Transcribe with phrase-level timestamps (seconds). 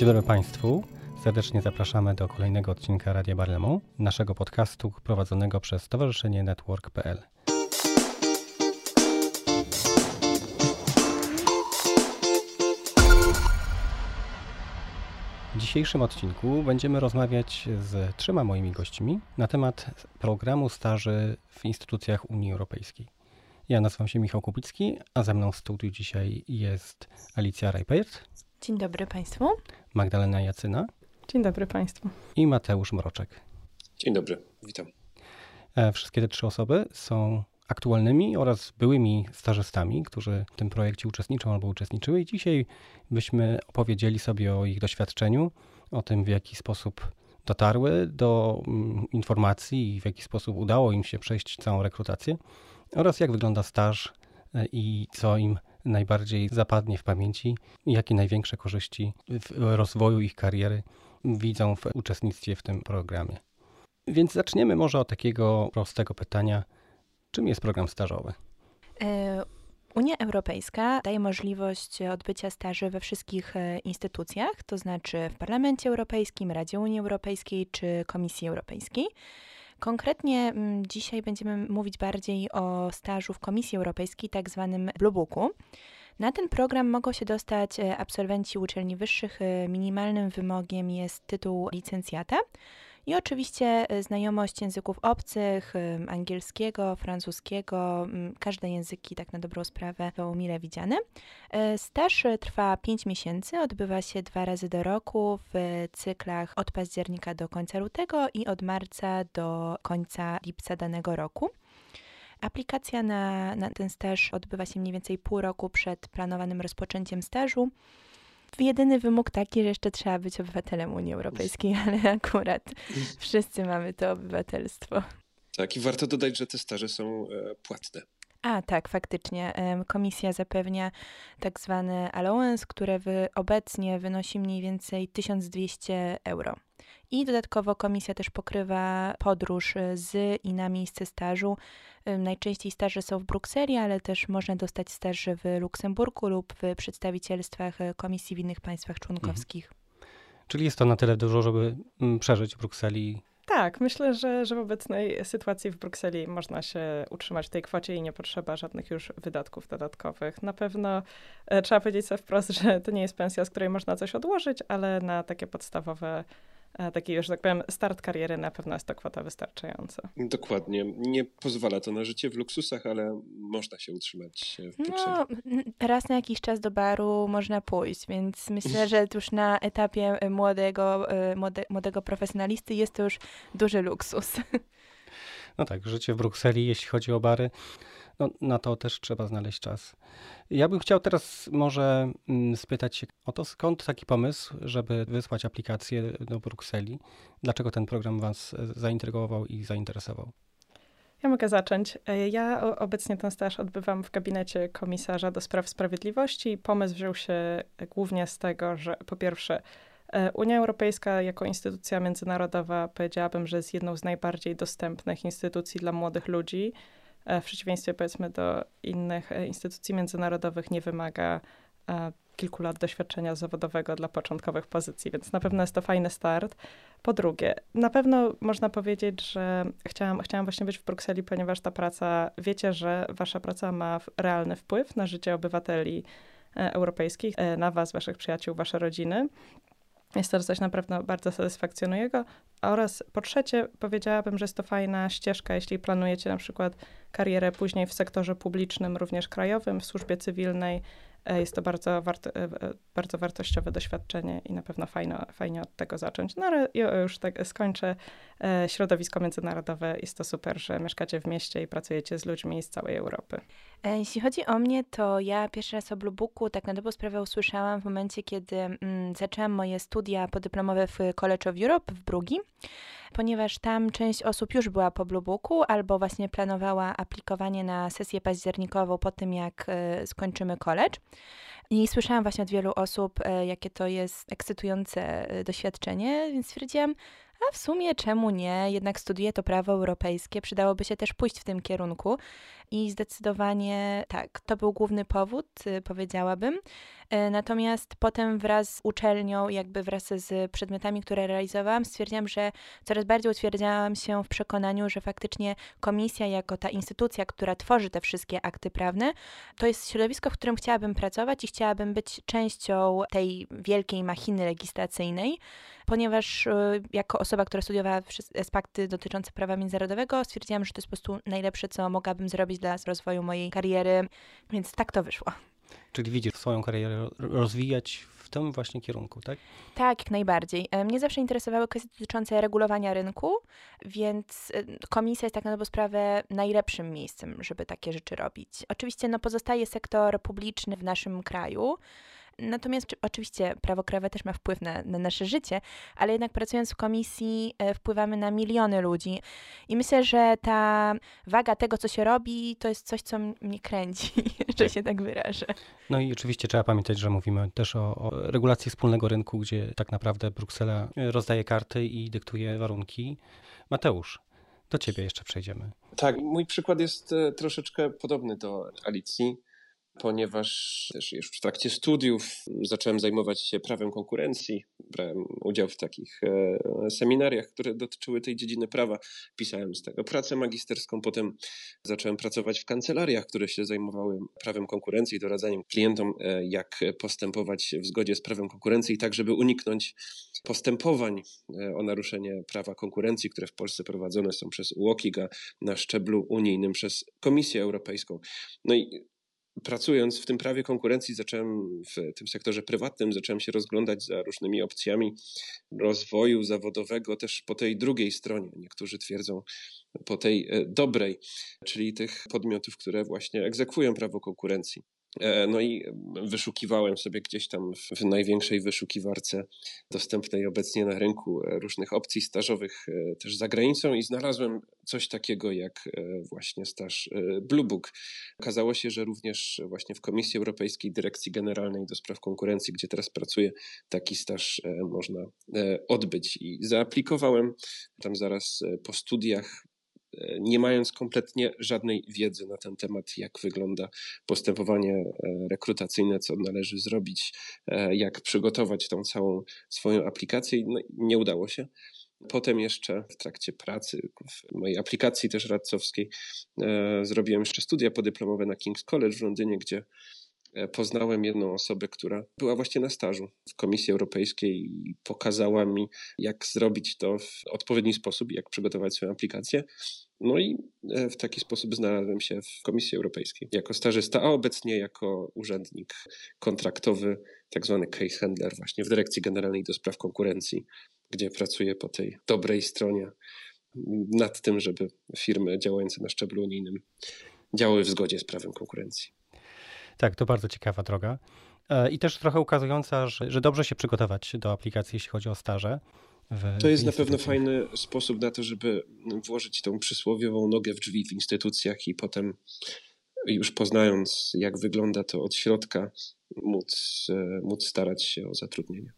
[0.00, 0.84] Dzień dobry Państwu.
[1.24, 7.22] Serdecznie zapraszamy do kolejnego odcinka Radia Barlemu, naszego podcastu prowadzonego przez Stowarzyszenie Network.pl.
[15.54, 22.30] W dzisiejszym odcinku będziemy rozmawiać z trzema moimi gośćmi na temat programu staży w instytucjach
[22.30, 23.06] Unii Europejskiej.
[23.68, 28.30] Ja nazywam się Michał Kupicki, a ze mną w studiu dzisiaj jest Alicja Rajpert.
[28.60, 29.48] Dzień dobry Państwu.
[29.94, 30.86] Magdalena Jacyna.
[31.28, 32.08] Dzień dobry Państwu.
[32.36, 33.40] I Mateusz Mroczek.
[33.98, 34.86] Dzień dobry, witam.
[35.76, 41.52] E, wszystkie te trzy osoby są aktualnymi oraz byłymi stażystami, którzy w tym projekcie uczestniczą
[41.52, 42.66] albo uczestniczyły i dzisiaj
[43.10, 45.50] byśmy opowiedzieli sobie o ich doświadczeniu,
[45.90, 47.12] o tym w jaki sposób
[47.46, 52.36] dotarły do mm, informacji i w jaki sposób udało im się przejść całą rekrutację
[52.96, 54.12] oraz jak wygląda staż
[54.54, 60.82] e, i co im najbardziej zapadnie w pamięci jakie największe korzyści w rozwoju ich kariery
[61.24, 63.36] widzą w uczestnictwie w tym programie.
[64.06, 66.64] Więc zaczniemy może od takiego prostego pytania:
[67.30, 68.32] czym jest program stażowy?
[69.02, 69.42] E,
[69.94, 76.50] Unia Europejska daje możliwość odbycia staży we wszystkich e, instytucjach, to znaczy w Parlamencie Europejskim,
[76.50, 79.06] Radzie Unii Europejskiej czy Komisji Europejskiej.
[79.80, 85.50] Konkretnie mm, dzisiaj będziemy mówić bardziej o stażu w Komisji Europejskiej, tak zwanym Blue Booku.
[86.18, 89.42] Na ten program mogą się dostać e, absolwenci uczelni wyższych.
[89.42, 92.36] E, minimalnym wymogiem jest tytuł licencjata.
[93.06, 95.74] I oczywiście e, znajomość języków obcych,
[96.08, 98.06] angielskiego, francuskiego,
[98.38, 100.96] każde języki tak na dobrą sprawę są mile widziane.
[101.50, 107.34] E, staż trwa 5 miesięcy, odbywa się dwa razy do roku w cyklach od października
[107.34, 111.50] do końca lutego i od marca do końca lipca danego roku.
[112.40, 117.70] Aplikacja na, na ten staż odbywa się mniej więcej pół roku przed planowanym rozpoczęciem stażu.
[118.58, 122.62] Jedyny wymóg taki, że jeszcze trzeba być obywatelem Unii Europejskiej, ale akurat
[123.18, 125.02] wszyscy mamy to obywatelstwo.
[125.56, 128.02] Tak, i warto dodać, że te staże są e, płatne.
[128.42, 129.52] A, tak, faktycznie.
[129.86, 130.90] Komisja zapewnia
[131.40, 133.00] tak zwany allowance, które
[133.34, 136.56] obecnie wynosi mniej więcej 1200 euro.
[137.10, 141.56] I dodatkowo komisja też pokrywa podróż z i na miejsce stażu.
[142.18, 147.74] Najczęściej staże są w Brukseli, ale też można dostać staż w Luksemburgu lub w przedstawicielstwach
[147.96, 149.64] komisji w innych państwach członkowskich.
[149.64, 149.80] Mhm.
[150.48, 153.22] Czyli jest to na tyle dużo, żeby mm, przeżyć w Brukseli
[153.56, 157.94] tak, myślę, że, że w obecnej sytuacji w Brukseli można się utrzymać w tej kwocie
[157.94, 160.42] i nie potrzeba żadnych już wydatków dodatkowych.
[160.42, 161.02] Na pewno
[161.46, 164.58] e, trzeba powiedzieć sobie wprost, że to nie jest pensja, z której można coś odłożyć,
[164.68, 166.24] ale na takie podstawowe
[166.92, 170.08] taki już, tak powiem, start kariery na pewno jest to kwota wystarczająca.
[170.16, 170.84] Dokładnie.
[170.96, 175.16] Nie pozwala to na życie w luksusach, ale można się utrzymać w Brukseli.
[175.44, 180.18] No, raz na jakiś czas do baru można pójść, więc myślę, że już na etapie
[180.30, 183.18] młodego, e, młode, młodego profesjonalisty jest to już
[183.54, 184.32] duży luksus.
[185.58, 187.50] No tak, życie w Brukseli, jeśli chodzi o bary,
[188.20, 189.96] no, na to też trzeba znaleźć czas.
[190.50, 195.44] Ja bym chciał teraz może mm, spytać się o to, skąd taki pomysł, żeby wysłać
[195.44, 196.98] aplikację do Brukseli?
[197.42, 200.32] Dlaczego ten program Was zaintrygował i zainteresował?
[201.22, 201.98] Ja mogę zacząć.
[202.06, 206.58] E, ja obecnie ten staż odbywam w gabinecie komisarza do spraw sprawiedliwości.
[206.58, 207.34] Pomysł wziął się
[207.90, 209.62] głównie z tego, że po pierwsze,
[210.12, 215.92] e, Unia Europejska jako instytucja międzynarodowa powiedziałabym, że jest jedną z najbardziej dostępnych instytucji dla
[215.92, 216.72] młodych ludzi.
[217.24, 221.40] E, w przeciwieństwie powiedzmy do innych e, instytucji międzynarodowych nie wymaga
[221.90, 226.56] e, kilku lat doświadczenia zawodowego dla początkowych pozycji, więc na pewno jest to fajny start.
[227.02, 231.70] Po drugie, na pewno można powiedzieć, że chciałam, chciałam właśnie być w Brukseli, ponieważ ta
[231.70, 236.04] praca, wiecie, że wasza praca ma realny wpływ na życie obywateli
[236.54, 239.28] europejskich, na was, waszych przyjaciół, wasze rodziny.
[240.16, 242.24] Jest to coś naprawdę bardzo satysfakcjonującego.
[242.62, 246.76] Oraz po trzecie, powiedziałabym, że jest to fajna ścieżka, jeśli planujecie na przykład
[247.12, 250.82] karierę później w sektorze publicznym, również krajowym, w służbie cywilnej,
[251.24, 252.48] E, jest to bardzo, warto, e,
[252.94, 256.36] bardzo wartościowe doświadczenie i na pewno fajno, fajnie od tego zacząć.
[256.36, 256.68] No ale
[257.02, 257.96] już tak skończę.
[258.44, 262.68] E, środowisko międzynarodowe jest to super, że mieszkacie w mieście i pracujecie z ludźmi z
[262.70, 263.40] całej Europy.
[263.84, 267.22] Jeśli chodzi o mnie, to ja pierwszy raz o Blue Booku tak na dobrą sprawę
[267.22, 268.78] usłyszałam w momencie, kiedy mm,
[269.14, 272.40] zaczęłam moje studia podyplomowe w College of Europe w Brugi
[273.12, 278.20] ponieważ tam część osób już była po Blue Booku albo właśnie planowała aplikowanie na sesję
[278.20, 280.98] październikową po tym, jak e, skończymy college.
[281.70, 286.94] I słyszałam właśnie od wielu osób, e, jakie to jest ekscytujące e, doświadczenie, więc stwierdziłam,
[287.48, 288.70] A w sumie czemu nie?
[288.70, 292.18] Jednak studiuję to prawo europejskie, przydałoby się też pójść w tym kierunku.
[292.72, 296.54] I zdecydowanie tak, to był główny powód, y, powiedziałabym.
[296.54, 302.52] Y, natomiast potem wraz z uczelnią, jakby wraz z przedmiotami, które realizowałam, stwierdziłam, że
[302.84, 308.00] coraz bardziej utwierdziłam się w przekonaniu, że faktycznie komisja, jako ta instytucja, która tworzy te
[308.00, 309.12] wszystkie akty prawne,
[309.58, 315.38] to jest środowisko, w którym chciałabym pracować i chciałabym być częścią tej wielkiej machiny legislacyjnej,
[315.86, 318.00] ponieważ y, jako osoba, która studiowała
[318.40, 322.76] aspekty dotyczące prawa międzynarodowego, stwierdziłam, że to jest po prostu najlepsze, co mogłabym zrobić dla
[322.86, 324.08] rozwoju mojej kariery,
[324.50, 325.32] więc tak to wyszło.
[325.92, 329.38] Czyli widzisz swoją karierę rozwijać w tym właśnie kierunku, tak?
[329.74, 330.68] Tak, jak najbardziej.
[330.70, 333.36] E, mnie zawsze interesowały kwestie dotyczące regulowania rynku,
[333.84, 338.64] więc e, komisja jest tak na dobrą sprawę najlepszym miejscem, żeby takie rzeczy robić.
[338.68, 341.76] Oczywiście no, pozostaje sektor publiczny w naszym kraju,
[342.40, 345.60] Natomiast czy, oczywiście prawo krajowe też ma wpływ na, na, nasze życie,
[345.96, 349.20] ale jednak pracując w komisji e, wpływamy na miliony ludzi.
[349.68, 350.94] I myślę, że ta
[351.26, 354.12] waga tego, co się robi, to jest coś, co mnie kręci,
[354.58, 355.46] że się tak wyrażę.
[355.90, 359.92] No i oczywiście trzeba pamiętać, że mówimy też o, o regulacji wspólnego rynku, gdzie tak
[359.92, 363.16] naprawdę Bruksela rozdaje karty i dyktuje warunki.
[363.70, 364.18] Mateusz,
[364.70, 365.70] do ciebie jeszcze przejdziemy.
[365.96, 369.36] Tak, mój przykład jest e, troszeczkę podobny do Alicji
[370.00, 372.28] ponieważ też już w trakcie studiów
[372.62, 374.64] zacząłem zajmować się prawem konkurencji.
[374.90, 378.98] Brałem udział w takich e, seminariach, które dotyczyły tej dziedziny prawa.
[379.36, 381.00] Pisałem z tego pracę magisterską.
[381.00, 381.36] Potem
[381.84, 387.86] zacząłem pracować w kancelariach, które się zajmowały prawem konkurencji, doradzaniem klientom, e, jak postępować w
[387.86, 389.94] zgodzie z prawem konkurencji, tak żeby uniknąć
[390.44, 391.22] postępowań
[391.60, 395.16] e, o naruszenie prawa konkurencji, które w Polsce prowadzone są przez UOKiG,
[395.60, 398.18] na szczeblu unijnym przez Komisję Europejską.
[398.64, 399.09] No i
[399.64, 404.62] pracując w tym prawie konkurencji, zacząłem w tym sektorze prywatnym, zacząłem się rozglądać za różnymi
[404.62, 405.14] opcjami
[405.80, 408.50] rozwoju zawodowego też po tej drugiej stronie.
[408.56, 409.42] Niektórzy twierdzą
[410.04, 411.18] po tej e, dobrej,
[411.66, 414.82] czyli tych podmiotów, które właśnie egzekwują prawo konkurencji.
[415.20, 415.84] E, no i
[416.22, 419.44] wyszukiwałem sobie gdzieś tam w największej wyszukiwarce
[419.90, 425.08] dostępnej obecnie na rynku e, różnych opcji stażowych e, też za granicą i znalazłem coś
[425.08, 425.88] takiego jak
[426.30, 427.10] właśnie staż
[427.42, 427.92] Blue Book.
[428.38, 433.10] Okazało się, że również właśnie w Komisji Europejskiej Dyrekcji Generalnej do Spraw Konkurencji, gdzie teraz
[433.10, 433.52] pracuję,
[433.88, 435.24] taki staż można
[435.88, 437.54] odbyć i zaaplikowałem
[438.02, 439.64] tam zaraz po studiach
[440.40, 443.88] nie mając kompletnie żadnej wiedzy na ten temat, jak wygląda
[444.26, 445.12] postępowanie e,
[445.50, 447.34] rekrutacyjne, co należy zrobić,
[447.66, 450.64] e, jak przygotować tą całą swoją aplikację.
[450.66, 451.66] No, nie udało się.
[452.28, 456.10] Potem jeszcze w trakcie pracy, w mojej aplikacji też radcowskiej,
[456.62, 459.84] e, zrobiłem jeszcze studia podyplomowe na King's College w Londynie, gdzie
[460.72, 465.88] poznałem jedną osobę, która była właśnie na stażu w Komisji Europejskiej i pokazała mi,
[466.18, 469.64] jak zrobić to w odpowiedni sposób, jak przygotować swoją aplikację.
[470.20, 470.56] No i
[470.90, 475.94] e, w taki sposób znalazłem się w Komisji Europejskiej jako stażysta, a obecnie jako urzędnik
[476.38, 480.66] kontraktowy, tak zwany case handler, właśnie w Dyrekcji Generalnej do Spraw Konkurencji,
[481.10, 483.10] gdzie pracuję po tej dobrej stronie
[484.12, 484.88] nad tym, żeby
[485.18, 486.74] firmy działające na szczeblu unijnym
[487.58, 489.19] działały w zgodzie z prawem konkurencji.
[490.00, 491.18] Tak, to bardzo ciekawa droga.
[491.68, 495.34] E, I też trochę ukazująca, że, że dobrze się przygotować do aplikacji, jeśli chodzi o
[495.34, 495.80] staże.
[496.60, 498.82] To jest na pewno fajny sposób na to, żeby
[499.26, 502.34] włożyć tą przysłowiową nogę w drzwi w instytucjach i potem
[503.26, 505.90] już poznając, jak wygląda to od środka,
[506.36, 508.92] móc, e, móc starać się o zatrudnienie.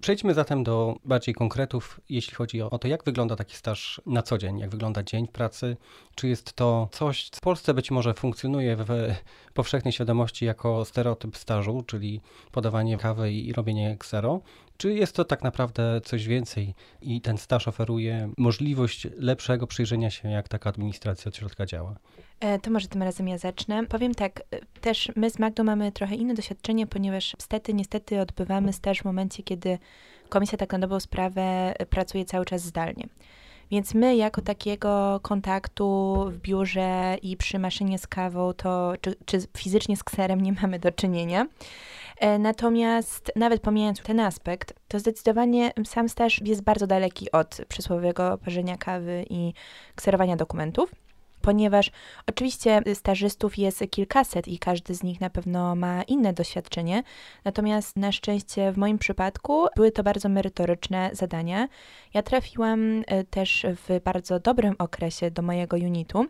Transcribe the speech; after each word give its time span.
Przejdźmy 0.00 0.34
zatem 0.34 0.64
do 0.64 0.96
bardziej 1.04 1.34
konkretów, 1.34 2.00
jeśli 2.08 2.34
chodzi 2.34 2.62
o 2.62 2.78
to, 2.78 2.88
jak 2.88 3.04
wygląda 3.04 3.36
taki 3.36 3.56
staż 3.56 4.00
na 4.06 4.22
co 4.22 4.38
dzień, 4.38 4.58
jak 4.58 4.70
wygląda 4.70 5.02
dzień 5.02 5.28
pracy. 5.28 5.76
Czy 6.14 6.28
jest 6.28 6.52
to 6.52 6.88
coś, 6.92 7.30
co 7.30 7.36
w 7.36 7.40
Polsce 7.40 7.74
być 7.74 7.90
może 7.90 8.14
funkcjonuje 8.14 8.76
w 8.76 8.84
powszechnej 9.54 9.92
świadomości 9.92 10.44
jako 10.44 10.84
stereotyp 10.84 11.36
stażu, 11.36 11.84
czyli 11.86 12.20
podawanie 12.52 12.98
kawy 12.98 13.32
i 13.32 13.52
robienie 13.52 13.96
ksero, 13.98 14.40
czy 14.76 14.94
jest 14.94 15.16
to 15.16 15.24
tak 15.24 15.42
naprawdę 15.42 16.00
coś 16.04 16.26
więcej 16.26 16.74
i 17.02 17.20
ten 17.20 17.38
staż 17.38 17.68
oferuje 17.68 18.32
możliwość 18.36 19.06
lepszego 19.16 19.66
przyjrzenia 19.66 20.10
się, 20.10 20.30
jak 20.30 20.48
taka 20.48 20.70
administracja 20.70 21.28
od 21.28 21.36
środka 21.36 21.66
działa? 21.66 21.94
E, 22.40 22.58
to 22.58 22.70
może 22.70 22.88
tym 22.88 23.02
razem 23.02 23.28
ja 23.28 23.38
zacznę. 23.38 23.86
Powiem 23.86 24.14
tak, 24.14 24.40
e, 24.50 24.80
też 24.80 25.12
my 25.16 25.30
z 25.30 25.38
Magdą 25.38 25.64
mamy 25.64 25.92
trochę 25.92 26.14
inne 26.14 26.34
doświadczenie, 26.34 26.86
ponieważ 26.86 27.34
niestety, 27.34 27.74
niestety 27.74 28.20
odbywamy 28.20 28.72
staż 28.72 28.98
w 28.98 29.04
momencie, 29.04 29.42
kiedy 29.42 29.78
komisja 30.28 30.58
tak 30.58 30.72
na 30.72 30.78
dobrą 30.78 31.00
sprawę 31.00 31.74
pracuje 31.90 32.24
cały 32.24 32.44
czas 32.44 32.62
zdalnie. 32.62 33.08
Więc 33.70 33.94
my 33.94 34.16
jako 34.16 34.42
takiego 34.42 35.20
kontaktu 35.22 36.16
w 36.30 36.38
biurze 36.38 37.16
i 37.22 37.36
przy 37.36 37.58
maszynie 37.58 37.98
z 37.98 38.06
kawą, 38.06 38.52
to 38.52 38.92
czy, 39.00 39.14
czy 39.26 39.38
fizycznie 39.56 39.96
z 39.96 40.04
kserem 40.04 40.40
nie 40.40 40.52
mamy 40.62 40.78
do 40.78 40.92
czynienia. 40.92 41.46
E, 42.18 42.38
natomiast 42.38 43.32
nawet 43.36 43.62
pomijając 43.62 44.02
ten 44.02 44.20
aspekt, 44.20 44.74
to 44.88 44.98
zdecydowanie 44.98 45.72
sam 45.84 46.08
staż 46.08 46.40
jest 46.44 46.62
bardzo 46.62 46.86
daleki 46.86 47.32
od 47.32 47.60
przysłowiowego 47.68 48.38
parzenia 48.38 48.76
kawy 48.76 49.24
i 49.30 49.52
kserowania 49.94 50.36
dokumentów 50.36 50.94
ponieważ 51.40 51.90
oczywiście 52.26 52.82
stażystów 52.94 53.58
jest 53.58 53.84
kilkaset 53.90 54.48
i 54.48 54.58
każdy 54.58 54.94
z 54.94 55.02
nich 55.02 55.20
na 55.20 55.30
pewno 55.30 55.74
ma 55.76 56.02
inne 56.02 56.32
doświadczenie, 56.32 57.02
natomiast 57.44 57.96
na 57.96 58.12
szczęście 58.12 58.72
w 58.72 58.76
moim 58.76 58.98
przypadku 58.98 59.66
były 59.76 59.92
to 59.92 60.02
bardzo 60.02 60.28
merytoryczne 60.28 61.10
zadania. 61.12 61.68
Ja 62.14 62.22
trafiłam 62.22 63.02
e, 63.06 63.24
też 63.24 63.66
w 63.88 64.00
bardzo 64.04 64.40
dobrym 64.40 64.74
okresie 64.78 65.30
do 65.30 65.42
mojego 65.42 65.76
unitu, 65.76 66.26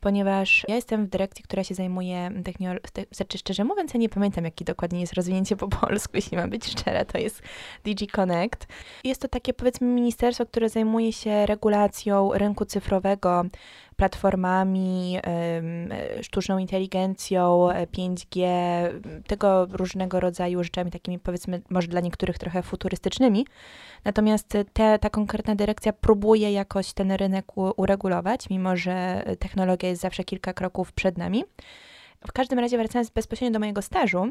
ponieważ 0.00 0.64
ja 0.68 0.74
jestem 0.74 1.06
w 1.06 1.08
dyrekcji, 1.08 1.44
która 1.44 1.64
się 1.64 1.74
zajmuje 1.74 2.30
technologią, 2.44 2.80
znaczy 3.10 3.38
szczerze 3.38 3.64
mówiąc, 3.64 3.94
ja 3.94 4.00
nie 4.00 4.08
pamiętam, 4.08 4.44
jaki 4.44 4.64
dokładnie 4.64 5.00
jest 5.00 5.12
rozwinięcie 5.12 5.56
po 5.56 5.68
polsku, 5.68 6.12
jeśli 6.20 6.36
mam 6.36 6.50
być 6.50 6.66
szczera, 6.66 7.04
to 7.04 7.18
jest 7.18 7.42
DG 7.84 8.06
Connect. 8.12 8.66
Jest 9.04 9.22
to 9.22 9.28
takie 9.28 9.54
powiedzmy 9.54 9.86
ministerstwo, 9.86 10.46
które 10.46 10.68
zajmuje 10.68 11.12
się 11.12 11.46
regulacją 11.46 12.32
rynku 12.32 12.64
cyfrowego, 12.64 13.44
platformami, 14.00 15.18
sztuczną 16.22 16.58
inteligencją, 16.58 17.68
5G, 17.96 18.46
tego 19.26 19.66
różnego 19.70 20.20
rodzaju 20.20 20.64
rzeczami, 20.64 20.90
takimi 20.90 21.18
powiedzmy 21.18 21.62
może 21.70 21.88
dla 21.88 22.00
niektórych 22.00 22.38
trochę 22.38 22.62
futurystycznymi. 22.62 23.46
Natomiast 24.04 24.58
te, 24.72 24.98
ta 24.98 25.10
konkretna 25.10 25.54
dyrekcja 25.54 25.92
próbuje 25.92 26.52
jakoś 26.52 26.92
ten 26.92 27.12
rynek 27.12 27.44
uregulować, 27.76 28.50
mimo 28.50 28.76
że 28.76 29.22
technologia 29.38 29.88
jest 29.88 30.02
zawsze 30.02 30.24
kilka 30.24 30.52
kroków 30.52 30.92
przed 30.92 31.18
nami. 31.18 31.44
W 32.26 32.32
każdym 32.32 32.58
razie, 32.58 32.78
wracając 32.78 33.10
bezpośrednio 33.10 33.52
do 33.52 33.60
mojego 33.60 33.82
stażu, 33.82 34.30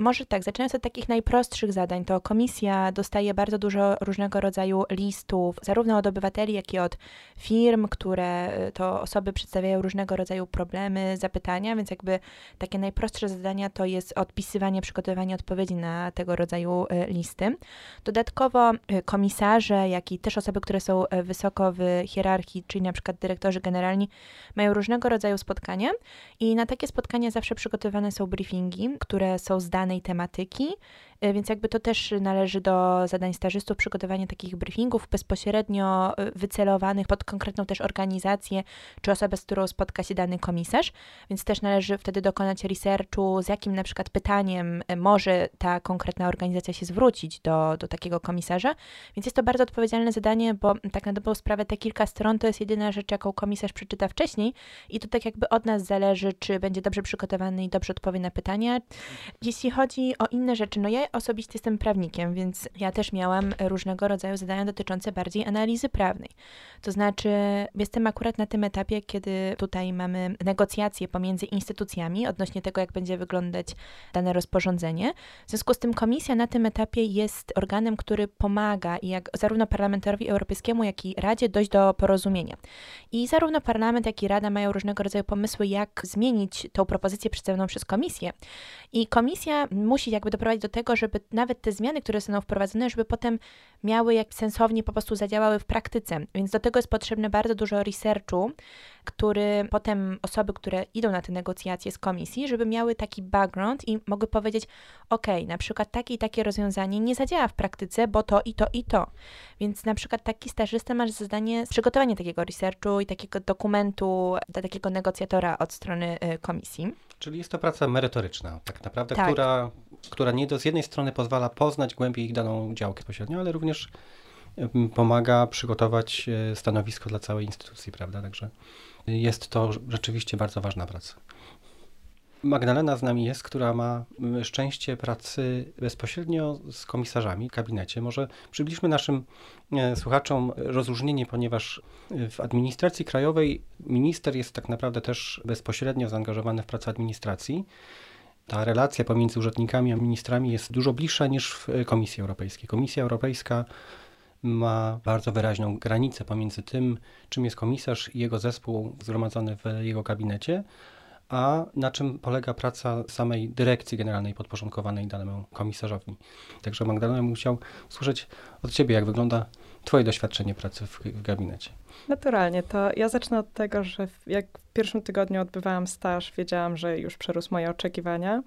może 0.00 0.26
tak, 0.26 0.44
zaczynając 0.44 0.74
od 0.74 0.82
takich 0.82 1.08
najprostszych 1.08 1.72
zadań, 1.72 2.04
to 2.04 2.20
komisja 2.20 2.92
dostaje 2.92 3.34
bardzo 3.34 3.58
dużo 3.58 3.96
różnego 4.00 4.40
rodzaju 4.40 4.84
listów, 4.90 5.56
zarówno 5.62 5.98
od 5.98 6.06
obywateli, 6.06 6.52
jak 6.52 6.74
i 6.74 6.78
od 6.78 6.98
firm, 7.36 7.88
które 7.88 8.58
y, 8.68 8.72
to 8.72 9.00
osoby 9.00 9.32
przedstawiają 9.32 9.82
różnego 9.82 10.16
rodzaju 10.16 10.46
problemy, 10.46 11.16
zapytania, 11.16 11.76
więc 11.76 11.90
jakby 11.90 12.18
takie 12.58 12.78
najprostsze 12.78 13.28
zadania 13.28 13.70
to 13.70 13.84
jest 13.84 14.18
odpisywanie, 14.18 14.82
przygotowywanie 14.82 15.34
odpowiedzi 15.34 15.74
na 15.74 16.10
tego 16.10 16.36
rodzaju 16.36 16.86
y, 17.08 17.12
listy. 17.12 17.56
Dodatkowo 18.04 18.72
y, 18.72 19.02
komisarze, 19.04 19.88
jak 19.88 20.12
i 20.12 20.18
też 20.18 20.38
osoby, 20.38 20.60
które 20.60 20.80
są 20.80 21.04
wysoko 21.22 21.72
w 21.72 22.02
hierarchii, 22.06 22.64
czyli 22.66 22.82
na 22.82 22.92
przykład 22.92 23.16
dyrektorzy 23.16 23.60
generalni, 23.60 24.08
mają 24.56 24.74
różnego 24.74 25.08
rodzaju 25.08 25.38
spotkania 25.38 25.90
i 26.40 26.54
na 26.54 26.66
takie 26.66 26.86
spotkania 26.86 27.30
zawsze 27.30 27.54
przygotowane 27.54 28.12
są 28.12 28.26
briefingi, 28.26 28.88
które 29.00 29.38
są 29.38 29.60
zdane 29.60 29.89
danej 29.90 30.02
tematyki 30.06 30.74
więc 31.22 31.48
jakby 31.48 31.68
to 31.68 31.80
też 31.80 32.14
należy 32.20 32.60
do 32.60 33.08
zadań 33.08 33.34
stażystów 33.34 33.76
przygotowanie 33.76 34.26
takich 34.26 34.56
briefingów 34.56 35.08
bezpośrednio 35.10 36.18
e, 36.18 36.30
wycelowanych 36.34 37.06
pod 37.06 37.24
konkretną 37.24 37.66
też 37.66 37.80
organizację 37.80 38.62
czy 39.00 39.10
osobę, 39.12 39.36
z 39.36 39.42
którą 39.42 39.66
spotka 39.66 40.02
się 40.02 40.14
dany 40.14 40.38
komisarz, 40.38 40.92
więc 41.30 41.44
też 41.44 41.62
należy 41.62 41.98
wtedy 41.98 42.20
dokonać 42.20 42.64
researchu, 42.64 43.42
z 43.42 43.48
jakim 43.48 43.74
na 43.74 43.82
przykład 43.82 44.10
pytaniem 44.10 44.82
e, 44.88 44.96
może 44.96 45.48
ta 45.58 45.80
konkretna 45.80 46.28
organizacja 46.28 46.74
się 46.74 46.86
zwrócić 46.86 47.40
do, 47.40 47.76
do 47.78 47.88
takiego 47.88 48.20
komisarza, 48.20 48.74
więc 49.16 49.26
jest 49.26 49.36
to 49.36 49.42
bardzo 49.42 49.62
odpowiedzialne 49.62 50.12
zadanie, 50.12 50.54
bo 50.54 50.74
tak 50.92 51.06
na 51.06 51.12
dobrą 51.12 51.34
sprawę 51.34 51.64
te 51.64 51.76
kilka 51.76 52.06
stron 52.06 52.38
to 52.38 52.46
jest 52.46 52.60
jedyna 52.60 52.92
rzecz, 52.92 53.10
jaką 53.10 53.32
komisarz 53.32 53.72
przeczyta 53.72 54.08
wcześniej. 54.08 54.54
I 54.88 55.00
to 55.00 55.08
tak 55.08 55.24
jakby 55.24 55.48
od 55.48 55.66
nas 55.66 55.84
zależy, 55.84 56.32
czy 56.32 56.60
będzie 56.60 56.82
dobrze 56.82 57.02
przygotowany 57.02 57.64
i 57.64 57.68
dobrze 57.68 57.92
odpowie 57.92 58.20
na 58.20 58.30
pytania. 58.30 58.80
Jeśli 59.42 59.70
chodzi 59.70 60.14
o 60.18 60.26
inne 60.26 60.56
rzeczy, 60.56 60.80
no 60.80 60.88
ja 60.88 61.09
osobiście 61.12 61.52
jestem 61.54 61.78
prawnikiem, 61.78 62.34
więc 62.34 62.68
ja 62.76 62.92
też 62.92 63.12
miałam 63.12 63.54
różnego 63.60 64.08
rodzaju 64.08 64.36
zadania 64.36 64.64
dotyczące 64.64 65.12
bardziej 65.12 65.46
analizy 65.46 65.88
prawnej. 65.88 66.28
To 66.82 66.92
znaczy, 66.92 67.30
jestem 67.74 68.06
akurat 68.06 68.38
na 68.38 68.46
tym 68.46 68.64
etapie, 68.64 69.02
kiedy 69.02 69.54
tutaj 69.58 69.92
mamy 69.92 70.34
negocjacje 70.44 71.08
pomiędzy 71.08 71.46
instytucjami 71.46 72.26
odnośnie 72.26 72.62
tego, 72.62 72.80
jak 72.80 72.92
będzie 72.92 73.18
wyglądać 73.18 73.66
dane 74.12 74.32
rozporządzenie. 74.32 75.12
W 75.46 75.50
związku 75.50 75.74
z 75.74 75.78
tym 75.78 75.94
komisja 75.94 76.34
na 76.34 76.46
tym 76.46 76.66
etapie 76.66 77.04
jest 77.04 77.52
organem, 77.56 77.96
który 77.96 78.28
pomaga 78.28 78.96
i 78.96 79.08
jak 79.08 79.30
zarówno 79.34 79.66
Parlamentowi 79.66 80.28
Europejskiemu, 80.28 80.84
jak 80.84 81.04
i 81.04 81.14
Radzie 81.18 81.48
dojść 81.48 81.70
do 81.70 81.94
porozumienia. 81.94 82.56
I 83.12 83.26
zarówno 83.26 83.60
Parlament, 83.60 84.06
jak 84.06 84.22
i 84.22 84.28
Rada 84.28 84.50
mają 84.50 84.72
różnego 84.72 85.02
rodzaju 85.02 85.24
pomysły, 85.24 85.66
jak 85.66 86.00
zmienić 86.04 86.68
tą 86.72 86.84
propozycję 86.84 87.30
przedstawioną 87.30 87.66
przez 87.66 87.84
komisję. 87.84 88.32
I 88.92 89.06
komisja 89.06 89.68
musi 89.70 90.10
jakby 90.10 90.30
doprowadzić 90.30 90.62
do 90.62 90.68
tego, 90.68 90.96
żeby 91.00 91.20
nawet 91.32 91.60
te 91.60 91.72
zmiany, 91.72 92.02
które 92.02 92.20
zostaną 92.20 92.40
wprowadzone, 92.40 92.90
żeby 92.90 93.04
potem 93.04 93.38
miały 93.84 94.14
jak 94.14 94.34
sensownie 94.34 94.82
po 94.82 94.92
prostu 94.92 95.16
zadziałały 95.16 95.58
w 95.58 95.64
praktyce. 95.64 96.20
Więc 96.34 96.50
do 96.50 96.60
tego 96.60 96.78
jest 96.78 96.88
potrzebne 96.88 97.30
bardzo 97.30 97.54
dużo 97.54 97.82
researchu, 97.82 98.50
który 99.04 99.68
potem 99.70 100.18
osoby, 100.22 100.52
które 100.52 100.84
idą 100.94 101.10
na 101.10 101.22
te 101.22 101.32
negocjacje 101.32 101.92
z 101.92 101.98
komisji, 101.98 102.48
żeby 102.48 102.66
miały 102.66 102.94
taki 102.94 103.22
background 103.22 103.88
i 103.88 103.98
mogły 104.06 104.28
powiedzieć, 104.28 104.64
ok, 105.10 105.26
na 105.48 105.58
przykład 105.58 105.90
takie 105.90 106.14
i 106.14 106.18
takie 106.18 106.42
rozwiązanie 106.42 107.00
nie 107.00 107.14
zadziała 107.14 107.48
w 107.48 107.52
praktyce, 107.52 108.08
bo 108.08 108.22
to 108.22 108.40
i 108.44 108.54
to 108.54 108.66
i 108.72 108.84
to. 108.84 109.06
Więc 109.60 109.84
na 109.84 109.94
przykład 109.94 110.22
taki 110.22 110.48
stażysta 110.48 110.94
ma 110.94 111.08
zadanie 111.08 111.64
przygotowanie 111.70 112.16
takiego 112.16 112.44
researchu 112.44 113.00
i 113.00 113.06
takiego 113.06 113.40
dokumentu 113.40 114.36
dla 114.48 114.62
takiego 114.62 114.90
negocjatora 114.90 115.58
od 115.58 115.72
strony 115.72 116.18
y, 116.34 116.38
komisji. 116.38 116.94
Czyli 117.20 117.38
jest 117.38 117.50
to 117.50 117.58
praca 117.58 117.88
merytoryczna, 117.88 118.60
tak 118.64 118.84
naprawdę, 118.84 119.14
tak. 119.14 119.26
Która, 119.26 119.70
która 120.10 120.32
nie 120.32 120.46
do, 120.46 120.58
z 120.58 120.64
jednej 120.64 120.82
strony 120.82 121.12
pozwala 121.12 121.48
poznać 121.48 121.94
głębiej 121.94 122.24
ich 122.24 122.32
daną 122.32 122.74
działkę 122.74 123.04
pośrednio, 123.04 123.40
ale 123.40 123.52
również 123.52 123.88
pomaga 124.94 125.46
przygotować 125.46 126.28
e, 126.28 126.56
stanowisko 126.56 127.10
dla 127.10 127.18
całej 127.18 127.46
instytucji, 127.46 127.92
prawda? 127.92 128.22
Także 128.22 128.50
jest 129.06 129.48
to 129.48 129.70
rzeczywiście 129.88 130.36
bardzo 130.36 130.60
ważna 130.60 130.86
praca. 130.86 131.14
Magdalena 132.42 132.96
z 132.96 133.02
nami 133.02 133.24
jest, 133.24 133.42
która 133.42 133.74
ma 133.74 134.04
szczęście 134.42 134.96
pracy 134.96 135.72
bezpośrednio 135.78 136.58
z 136.72 136.86
komisarzami 136.86 137.48
w 137.48 137.52
gabinecie. 137.52 138.02
Może 138.02 138.28
przybliżmy 138.50 138.88
naszym 138.88 139.24
e, 139.72 139.96
słuchaczom 139.96 140.52
rozróżnienie, 140.56 141.26
ponieważ 141.26 141.82
w 142.30 142.40
administracji 142.40 143.04
krajowej 143.04 143.62
minister 143.80 144.36
jest 144.36 144.52
tak 144.52 144.68
naprawdę 144.68 145.00
też 145.00 145.42
bezpośrednio 145.44 146.08
zaangażowany 146.08 146.62
w 146.62 146.66
pracę 146.66 146.90
administracji. 146.90 147.64
Ta 148.46 148.64
relacja 148.64 149.04
pomiędzy 149.04 149.38
urzędnikami 149.38 149.92
a 149.92 149.96
ministrami 149.96 150.52
jest 150.52 150.72
dużo 150.72 150.92
bliższa 150.92 151.26
niż 151.26 151.52
w 151.52 151.68
Komisji 151.86 152.20
Europejskiej. 152.20 152.68
Komisja 152.68 153.02
Europejska 153.02 153.64
ma 154.42 155.00
bardzo 155.04 155.32
wyraźną 155.32 155.78
granicę 155.78 156.24
pomiędzy 156.24 156.62
tym, 156.62 156.98
czym 157.28 157.44
jest 157.44 157.56
komisarz 157.56 158.10
i 158.14 158.18
jego 158.18 158.38
zespół 158.38 158.96
zgromadzony 159.00 159.56
w 159.56 159.84
jego 159.84 160.02
gabinecie, 160.02 160.64
a 161.30 161.64
na 161.76 161.90
czym 161.90 162.18
polega 162.18 162.54
praca 162.54 163.04
samej 163.08 163.48
dyrekcji 163.48 163.98
generalnej 163.98 164.34
podporządkowanej 164.34 165.06
danemu 165.06 165.44
komisarzowi. 165.52 166.16
Także 166.62 166.84
Magdalena 166.84 167.22
musiał 167.22 167.58
usłyszeć 167.90 168.26
od 168.62 168.70
Ciebie, 168.70 168.94
jak 168.94 169.04
wygląda 169.04 169.46
Twoje 169.84 170.04
doświadczenie 170.04 170.54
pracy 170.54 170.86
w, 170.86 171.00
w 171.00 171.22
gabinecie. 171.22 171.70
Naturalnie, 172.08 172.62
to 172.62 172.90
ja 172.96 173.08
zacznę 173.08 173.38
od 173.38 173.52
tego, 173.52 173.84
że 173.84 174.08
jak 174.26 174.46
w 174.58 174.72
pierwszym 174.72 175.02
tygodniu 175.02 175.40
odbywałam 175.40 175.86
staż, 175.86 176.32
wiedziałam, 176.36 176.76
że 176.76 176.98
już 176.98 177.16
przerósł 177.16 177.48
moje 177.50 177.70
oczekiwania. 177.70 178.42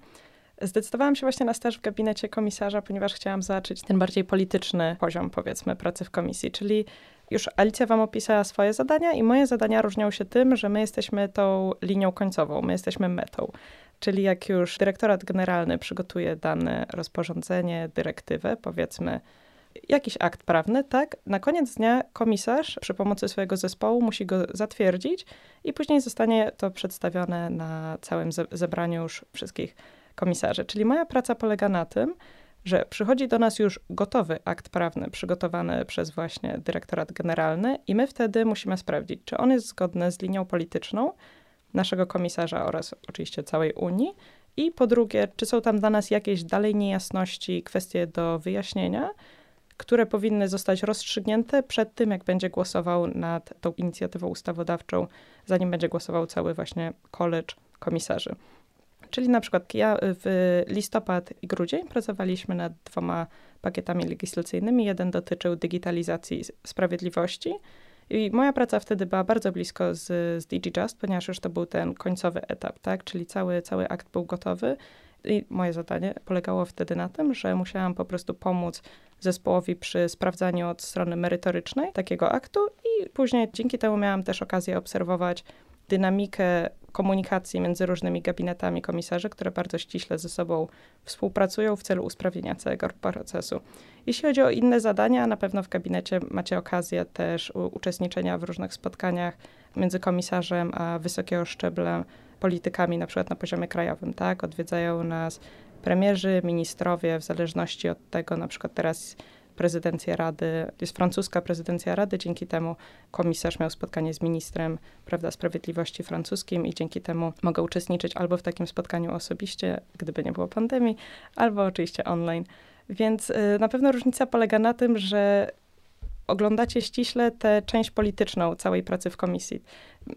Zdecydowałam 0.62 1.16
się 1.16 1.26
właśnie 1.26 1.46
na 1.46 1.54
staż 1.54 1.78
w 1.78 1.80
gabinecie 1.80 2.28
komisarza, 2.28 2.82
ponieważ 2.82 3.14
chciałam 3.14 3.42
zobaczyć 3.42 3.82
ten 3.82 3.98
bardziej 3.98 4.24
polityczny 4.24 4.96
poziom, 5.00 5.30
powiedzmy, 5.30 5.76
pracy 5.76 6.04
w 6.04 6.10
komisji. 6.10 6.50
Czyli 6.50 6.84
już 7.30 7.48
Alicja 7.56 7.86
wam 7.86 8.00
opisała 8.00 8.44
swoje 8.44 8.72
zadania 8.72 9.12
i 9.12 9.22
moje 9.22 9.46
zadania 9.46 9.82
różnią 9.82 10.10
się 10.10 10.24
tym, 10.24 10.56
że 10.56 10.68
my 10.68 10.80
jesteśmy 10.80 11.28
tą 11.28 11.72
linią 11.82 12.12
końcową, 12.12 12.62
my 12.62 12.72
jesteśmy 12.72 13.08
metą. 13.08 13.52
Czyli 14.00 14.22
jak 14.22 14.48
już 14.48 14.78
dyrektorat 14.78 15.24
generalny 15.24 15.78
przygotuje 15.78 16.36
dane 16.36 16.86
rozporządzenie, 16.92 17.90
dyrektywę, 17.94 18.56
powiedzmy, 18.56 19.20
jakiś 19.88 20.16
akt 20.20 20.42
prawny, 20.42 20.84
tak, 20.84 21.16
na 21.26 21.40
koniec 21.40 21.74
dnia 21.74 22.02
komisarz 22.12 22.78
przy 22.80 22.94
pomocy 22.94 23.28
swojego 23.28 23.56
zespołu 23.56 24.02
musi 24.02 24.26
go 24.26 24.36
zatwierdzić 24.54 25.26
i 25.64 25.72
później 25.72 26.00
zostanie 26.00 26.52
to 26.56 26.70
przedstawione 26.70 27.50
na 27.50 27.98
całym 28.00 28.30
zebraniu 28.52 29.02
już 29.02 29.24
wszystkich 29.32 29.76
komisarzy. 30.14 30.64
Czyli 30.64 30.84
moja 30.84 31.06
praca 31.06 31.34
polega 31.34 31.68
na 31.68 31.84
tym, 31.84 32.14
że 32.64 32.84
przychodzi 32.90 33.28
do 33.28 33.38
nas 33.38 33.58
już 33.58 33.80
gotowy 33.90 34.38
akt 34.44 34.68
prawny 34.68 35.10
przygotowany 35.10 35.84
przez 35.84 36.10
właśnie 36.10 36.60
dyrektorat 36.64 37.12
generalny 37.12 37.78
i 37.86 37.94
my 37.94 38.06
wtedy 38.06 38.44
musimy 38.44 38.76
sprawdzić, 38.76 39.20
czy 39.24 39.36
on 39.36 39.50
jest 39.50 39.66
zgodny 39.66 40.12
z 40.12 40.22
linią 40.22 40.44
polityczną 40.44 41.12
naszego 41.74 42.06
komisarza 42.06 42.66
oraz 42.66 42.94
oczywiście 43.08 43.42
całej 43.42 43.72
Unii 43.72 44.14
i 44.56 44.70
po 44.70 44.86
drugie, 44.86 45.28
czy 45.36 45.46
są 45.46 45.60
tam 45.60 45.80
dla 45.80 45.90
nas 45.90 46.10
jakieś 46.10 46.44
dalej 46.44 46.74
niejasności, 46.74 47.62
kwestie 47.62 48.06
do 48.06 48.38
wyjaśnienia, 48.38 49.10
które 49.76 50.06
powinny 50.06 50.48
zostać 50.48 50.82
rozstrzygnięte 50.82 51.62
przed 51.62 51.94
tym, 51.94 52.10
jak 52.10 52.24
będzie 52.24 52.50
głosował 52.50 53.06
nad 53.06 53.60
tą 53.60 53.72
inicjatywą 53.72 54.28
ustawodawczą, 54.28 55.06
zanim 55.46 55.70
będzie 55.70 55.88
głosował 55.88 56.26
cały 56.26 56.54
właśnie 56.54 56.92
college 57.10 57.54
komisarzy. 57.78 58.36
Czyli 59.14 59.28
na 59.28 59.40
przykład 59.40 59.74
ja 59.74 59.96
w 60.00 60.62
listopad 60.68 61.32
i 61.42 61.46
grudzień 61.46 61.88
pracowaliśmy 61.88 62.54
nad 62.54 62.72
dwoma 62.84 63.26
pakietami 63.60 64.04
legislacyjnymi. 64.04 64.84
Jeden 64.84 65.10
dotyczył 65.10 65.56
digitalizacji 65.56 66.44
sprawiedliwości. 66.66 67.54
I 68.10 68.30
moja 68.32 68.52
praca 68.52 68.80
wtedy 68.80 69.06
była 69.06 69.24
bardzo 69.24 69.52
blisko 69.52 69.94
z, 69.94 70.06
z 70.42 70.46
DigiJust, 70.46 70.98
ponieważ 70.98 71.28
już 71.28 71.40
to 71.40 71.50
był 71.50 71.66
ten 71.66 71.94
końcowy 71.94 72.46
etap, 72.48 72.78
tak? 72.78 73.04
Czyli 73.04 73.26
cały, 73.26 73.62
cały 73.62 73.88
akt 73.88 74.10
był 74.10 74.24
gotowy. 74.24 74.76
I 75.24 75.44
moje 75.50 75.72
zadanie 75.72 76.14
polegało 76.24 76.64
wtedy 76.64 76.96
na 76.96 77.08
tym, 77.08 77.34
że 77.34 77.54
musiałam 77.54 77.94
po 77.94 78.04
prostu 78.04 78.34
pomóc 78.34 78.82
zespołowi 79.20 79.76
przy 79.76 80.08
sprawdzaniu 80.08 80.68
od 80.68 80.82
strony 80.82 81.16
merytorycznej 81.16 81.92
takiego 81.92 82.32
aktu 82.32 82.60
i 82.84 83.08
później 83.08 83.48
dzięki 83.52 83.78
temu 83.78 83.96
miałam 83.96 84.22
też 84.22 84.42
okazję 84.42 84.78
obserwować 84.78 85.44
dynamikę 85.88 86.70
komunikacji 86.92 87.60
między 87.60 87.86
różnymi 87.86 88.22
gabinetami 88.22 88.82
komisarzy, 88.82 89.28
które 89.28 89.50
bardzo 89.50 89.78
ściśle 89.78 90.18
ze 90.18 90.28
sobą 90.28 90.66
współpracują 91.04 91.76
w 91.76 91.82
celu 91.82 92.04
usprawnienia 92.04 92.54
całego 92.54 92.88
procesu. 93.00 93.60
Jeśli 94.06 94.28
chodzi 94.28 94.42
o 94.42 94.50
inne 94.50 94.80
zadania, 94.80 95.26
na 95.26 95.36
pewno 95.36 95.62
w 95.62 95.68
gabinecie 95.68 96.20
macie 96.30 96.58
okazję 96.58 97.04
też 97.04 97.52
uczestniczenia 97.72 98.38
w 98.38 98.42
różnych 98.42 98.74
spotkaniach 98.74 99.36
między 99.76 100.00
komisarzem 100.00 100.70
a 100.74 100.98
wysokiego 100.98 101.44
szczebla 101.44 102.04
politykami, 102.40 102.98
na 102.98 103.06
przykład 103.06 103.30
na 103.30 103.36
poziomie 103.36 103.68
krajowym, 103.68 104.14
tak? 104.14 104.44
Odwiedzają 104.44 105.04
nas 105.04 105.40
premierzy, 105.82 106.40
ministrowie, 106.44 107.18
w 107.18 107.24
zależności 107.24 107.88
od 107.88 108.10
tego, 108.10 108.36
na 108.36 108.48
przykład 108.48 108.74
teraz 108.74 109.16
prezydencja 109.56 110.16
Rady, 110.16 110.70
jest 110.80 110.96
francuska 110.96 111.42
prezydencja 111.42 111.94
Rady, 111.94 112.18
dzięki 112.18 112.46
temu 112.46 112.76
komisarz 113.10 113.58
miał 113.58 113.70
spotkanie 113.70 114.14
z 114.14 114.20
ministrem 114.20 114.78
prawda, 115.04 115.30
sprawiedliwości 115.30 116.02
francuskim 116.02 116.66
i 116.66 116.74
dzięki 116.74 117.00
temu 117.00 117.32
mogę 117.42 117.62
uczestniczyć 117.62 118.16
albo 118.16 118.36
w 118.36 118.42
takim 118.42 118.66
spotkaniu 118.66 119.14
osobiście, 119.14 119.80
gdyby 119.98 120.24
nie 120.24 120.32
było 120.32 120.48
pandemii, 120.48 120.96
albo 121.36 121.64
oczywiście 121.64 122.04
online. 122.04 122.44
Więc 122.88 123.30
y, 123.30 123.34
na 123.60 123.68
pewno 123.68 123.92
różnica 123.92 124.26
polega 124.26 124.58
na 124.58 124.74
tym, 124.74 124.98
że 124.98 125.50
oglądacie 126.26 126.82
ściśle 126.82 127.30
tę 127.30 127.62
część 127.66 127.90
polityczną 127.90 128.56
całej 128.56 128.82
pracy 128.82 129.10
w 129.10 129.16
komisji. 129.16 129.62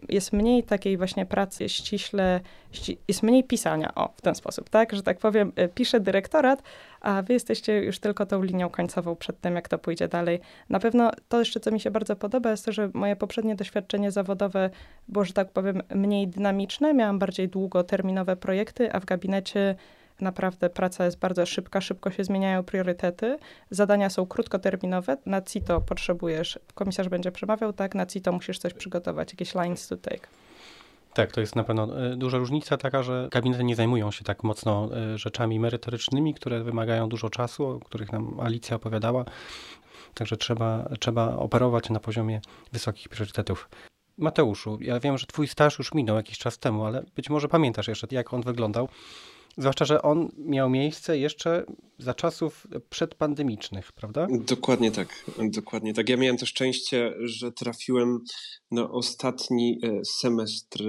Jest 0.08 0.32
mniej 0.32 0.62
takiej 0.62 0.96
właśnie 0.96 1.26
pracy 1.26 1.68
ściśle, 1.68 2.40
ści 2.72 2.98
jest 3.08 3.22
mniej 3.22 3.44
pisania, 3.44 3.94
o, 3.94 4.12
w 4.16 4.20
ten 4.20 4.34
sposób, 4.34 4.70
tak? 4.70 4.92
Że 4.92 5.02
tak 5.02 5.18
powiem, 5.18 5.52
e, 5.56 5.68
pisze 5.68 6.00
dyrektorat, 6.00 6.62
a 7.00 7.22
wy 7.22 7.32
jesteście 7.32 7.84
już 7.84 7.98
tylko 7.98 8.26
tą 8.26 8.42
linią 8.42 8.70
końcową 8.70 9.16
przed 9.16 9.40
tym, 9.40 9.54
jak 9.54 9.68
to 9.68 9.78
pójdzie 9.78 10.08
dalej. 10.08 10.40
Na 10.68 10.78
pewno 10.80 11.10
to 11.28 11.38
jeszcze, 11.38 11.60
co 11.60 11.70
mi 11.70 11.80
się 11.80 11.90
bardzo 11.90 12.16
podoba, 12.16 12.50
jest 12.50 12.64
to, 12.64 12.72
że 12.72 12.90
moje 12.94 13.16
poprzednie 13.16 13.54
doświadczenie 13.54 14.10
zawodowe 14.10 14.70
było, 15.08 15.24
że 15.24 15.32
tak 15.32 15.50
powiem, 15.52 15.82
mniej 15.94 16.28
dynamiczne. 16.28 16.94
Miałam 16.94 17.18
bardziej 17.18 17.48
długoterminowe 17.48 18.36
projekty, 18.36 18.92
a 18.92 19.00
w 19.00 19.04
gabinecie 19.04 19.76
naprawdę 20.20 20.70
praca 20.70 21.04
jest 21.04 21.18
bardzo 21.18 21.46
szybka, 21.46 21.80
szybko 21.80 22.10
się 22.10 22.24
zmieniają 22.24 22.62
priorytety. 22.64 23.38
Zadania 23.70 24.10
są 24.10 24.26
krótkoterminowe. 24.26 25.16
Na 25.26 25.42
CITO 25.42 25.80
potrzebujesz, 25.80 26.58
komisarz 26.74 27.08
będzie 27.08 27.32
przemawiał, 27.32 27.72
tak, 27.72 27.94
na 27.94 28.06
CITO 28.06 28.32
musisz 28.32 28.58
coś 28.58 28.74
przygotować, 28.74 29.32
jakieś 29.32 29.54
lines 29.54 29.88
to 29.88 29.96
take. 29.96 30.28
Tak, 31.14 31.32
to 31.32 31.40
jest 31.40 31.56
na 31.56 31.64
pewno 31.64 32.06
e, 32.06 32.16
duża 32.16 32.38
różnica 32.38 32.76
taka, 32.76 33.02
że 33.02 33.28
gabinety 33.30 33.64
nie 33.64 33.76
zajmują 33.76 34.10
się 34.10 34.24
tak 34.24 34.44
mocno 34.44 34.88
e, 34.96 35.18
rzeczami 35.18 35.60
merytorycznymi, 35.60 36.34
które 36.34 36.64
wymagają 36.64 37.08
dużo 37.08 37.30
czasu, 37.30 37.66
o 37.66 37.80
których 37.80 38.12
nam 38.12 38.40
Alicja 38.40 38.76
opowiadała. 38.76 39.24
Także 40.14 40.36
trzeba, 40.36 40.88
trzeba 41.00 41.36
operować 41.36 41.90
na 41.90 42.00
poziomie 42.00 42.40
wysokich 42.72 43.08
priorytetów. 43.08 43.68
Mateuszu, 44.18 44.78
ja 44.80 45.00
wiem, 45.00 45.18
że 45.18 45.26
twój 45.26 45.48
staż 45.48 45.78
już 45.78 45.94
minął 45.94 46.16
jakiś 46.16 46.38
czas 46.38 46.58
temu, 46.58 46.84
ale 46.84 47.04
być 47.16 47.30
może 47.30 47.48
pamiętasz 47.48 47.88
jeszcze, 47.88 48.06
jak 48.10 48.34
on 48.34 48.42
wyglądał. 48.42 48.88
Zwłaszcza, 49.58 49.84
że 49.84 50.02
on 50.02 50.28
miał 50.38 50.70
miejsce 50.70 51.18
jeszcze 51.18 51.64
za 51.98 52.14
czasów 52.14 52.66
przedpandemicznych, 52.90 53.92
prawda? 53.92 54.26
Dokładnie 54.30 54.90
tak, 54.90 55.08
dokładnie 55.50 55.94
tak. 55.94 56.08
Ja 56.08 56.16
miałem 56.16 56.36
to 56.36 56.46
szczęście, 56.46 57.14
że 57.20 57.52
trafiłem 57.52 58.18
na 58.70 58.90
ostatni 58.90 59.80
e, 59.82 60.04
semestr 60.04 60.84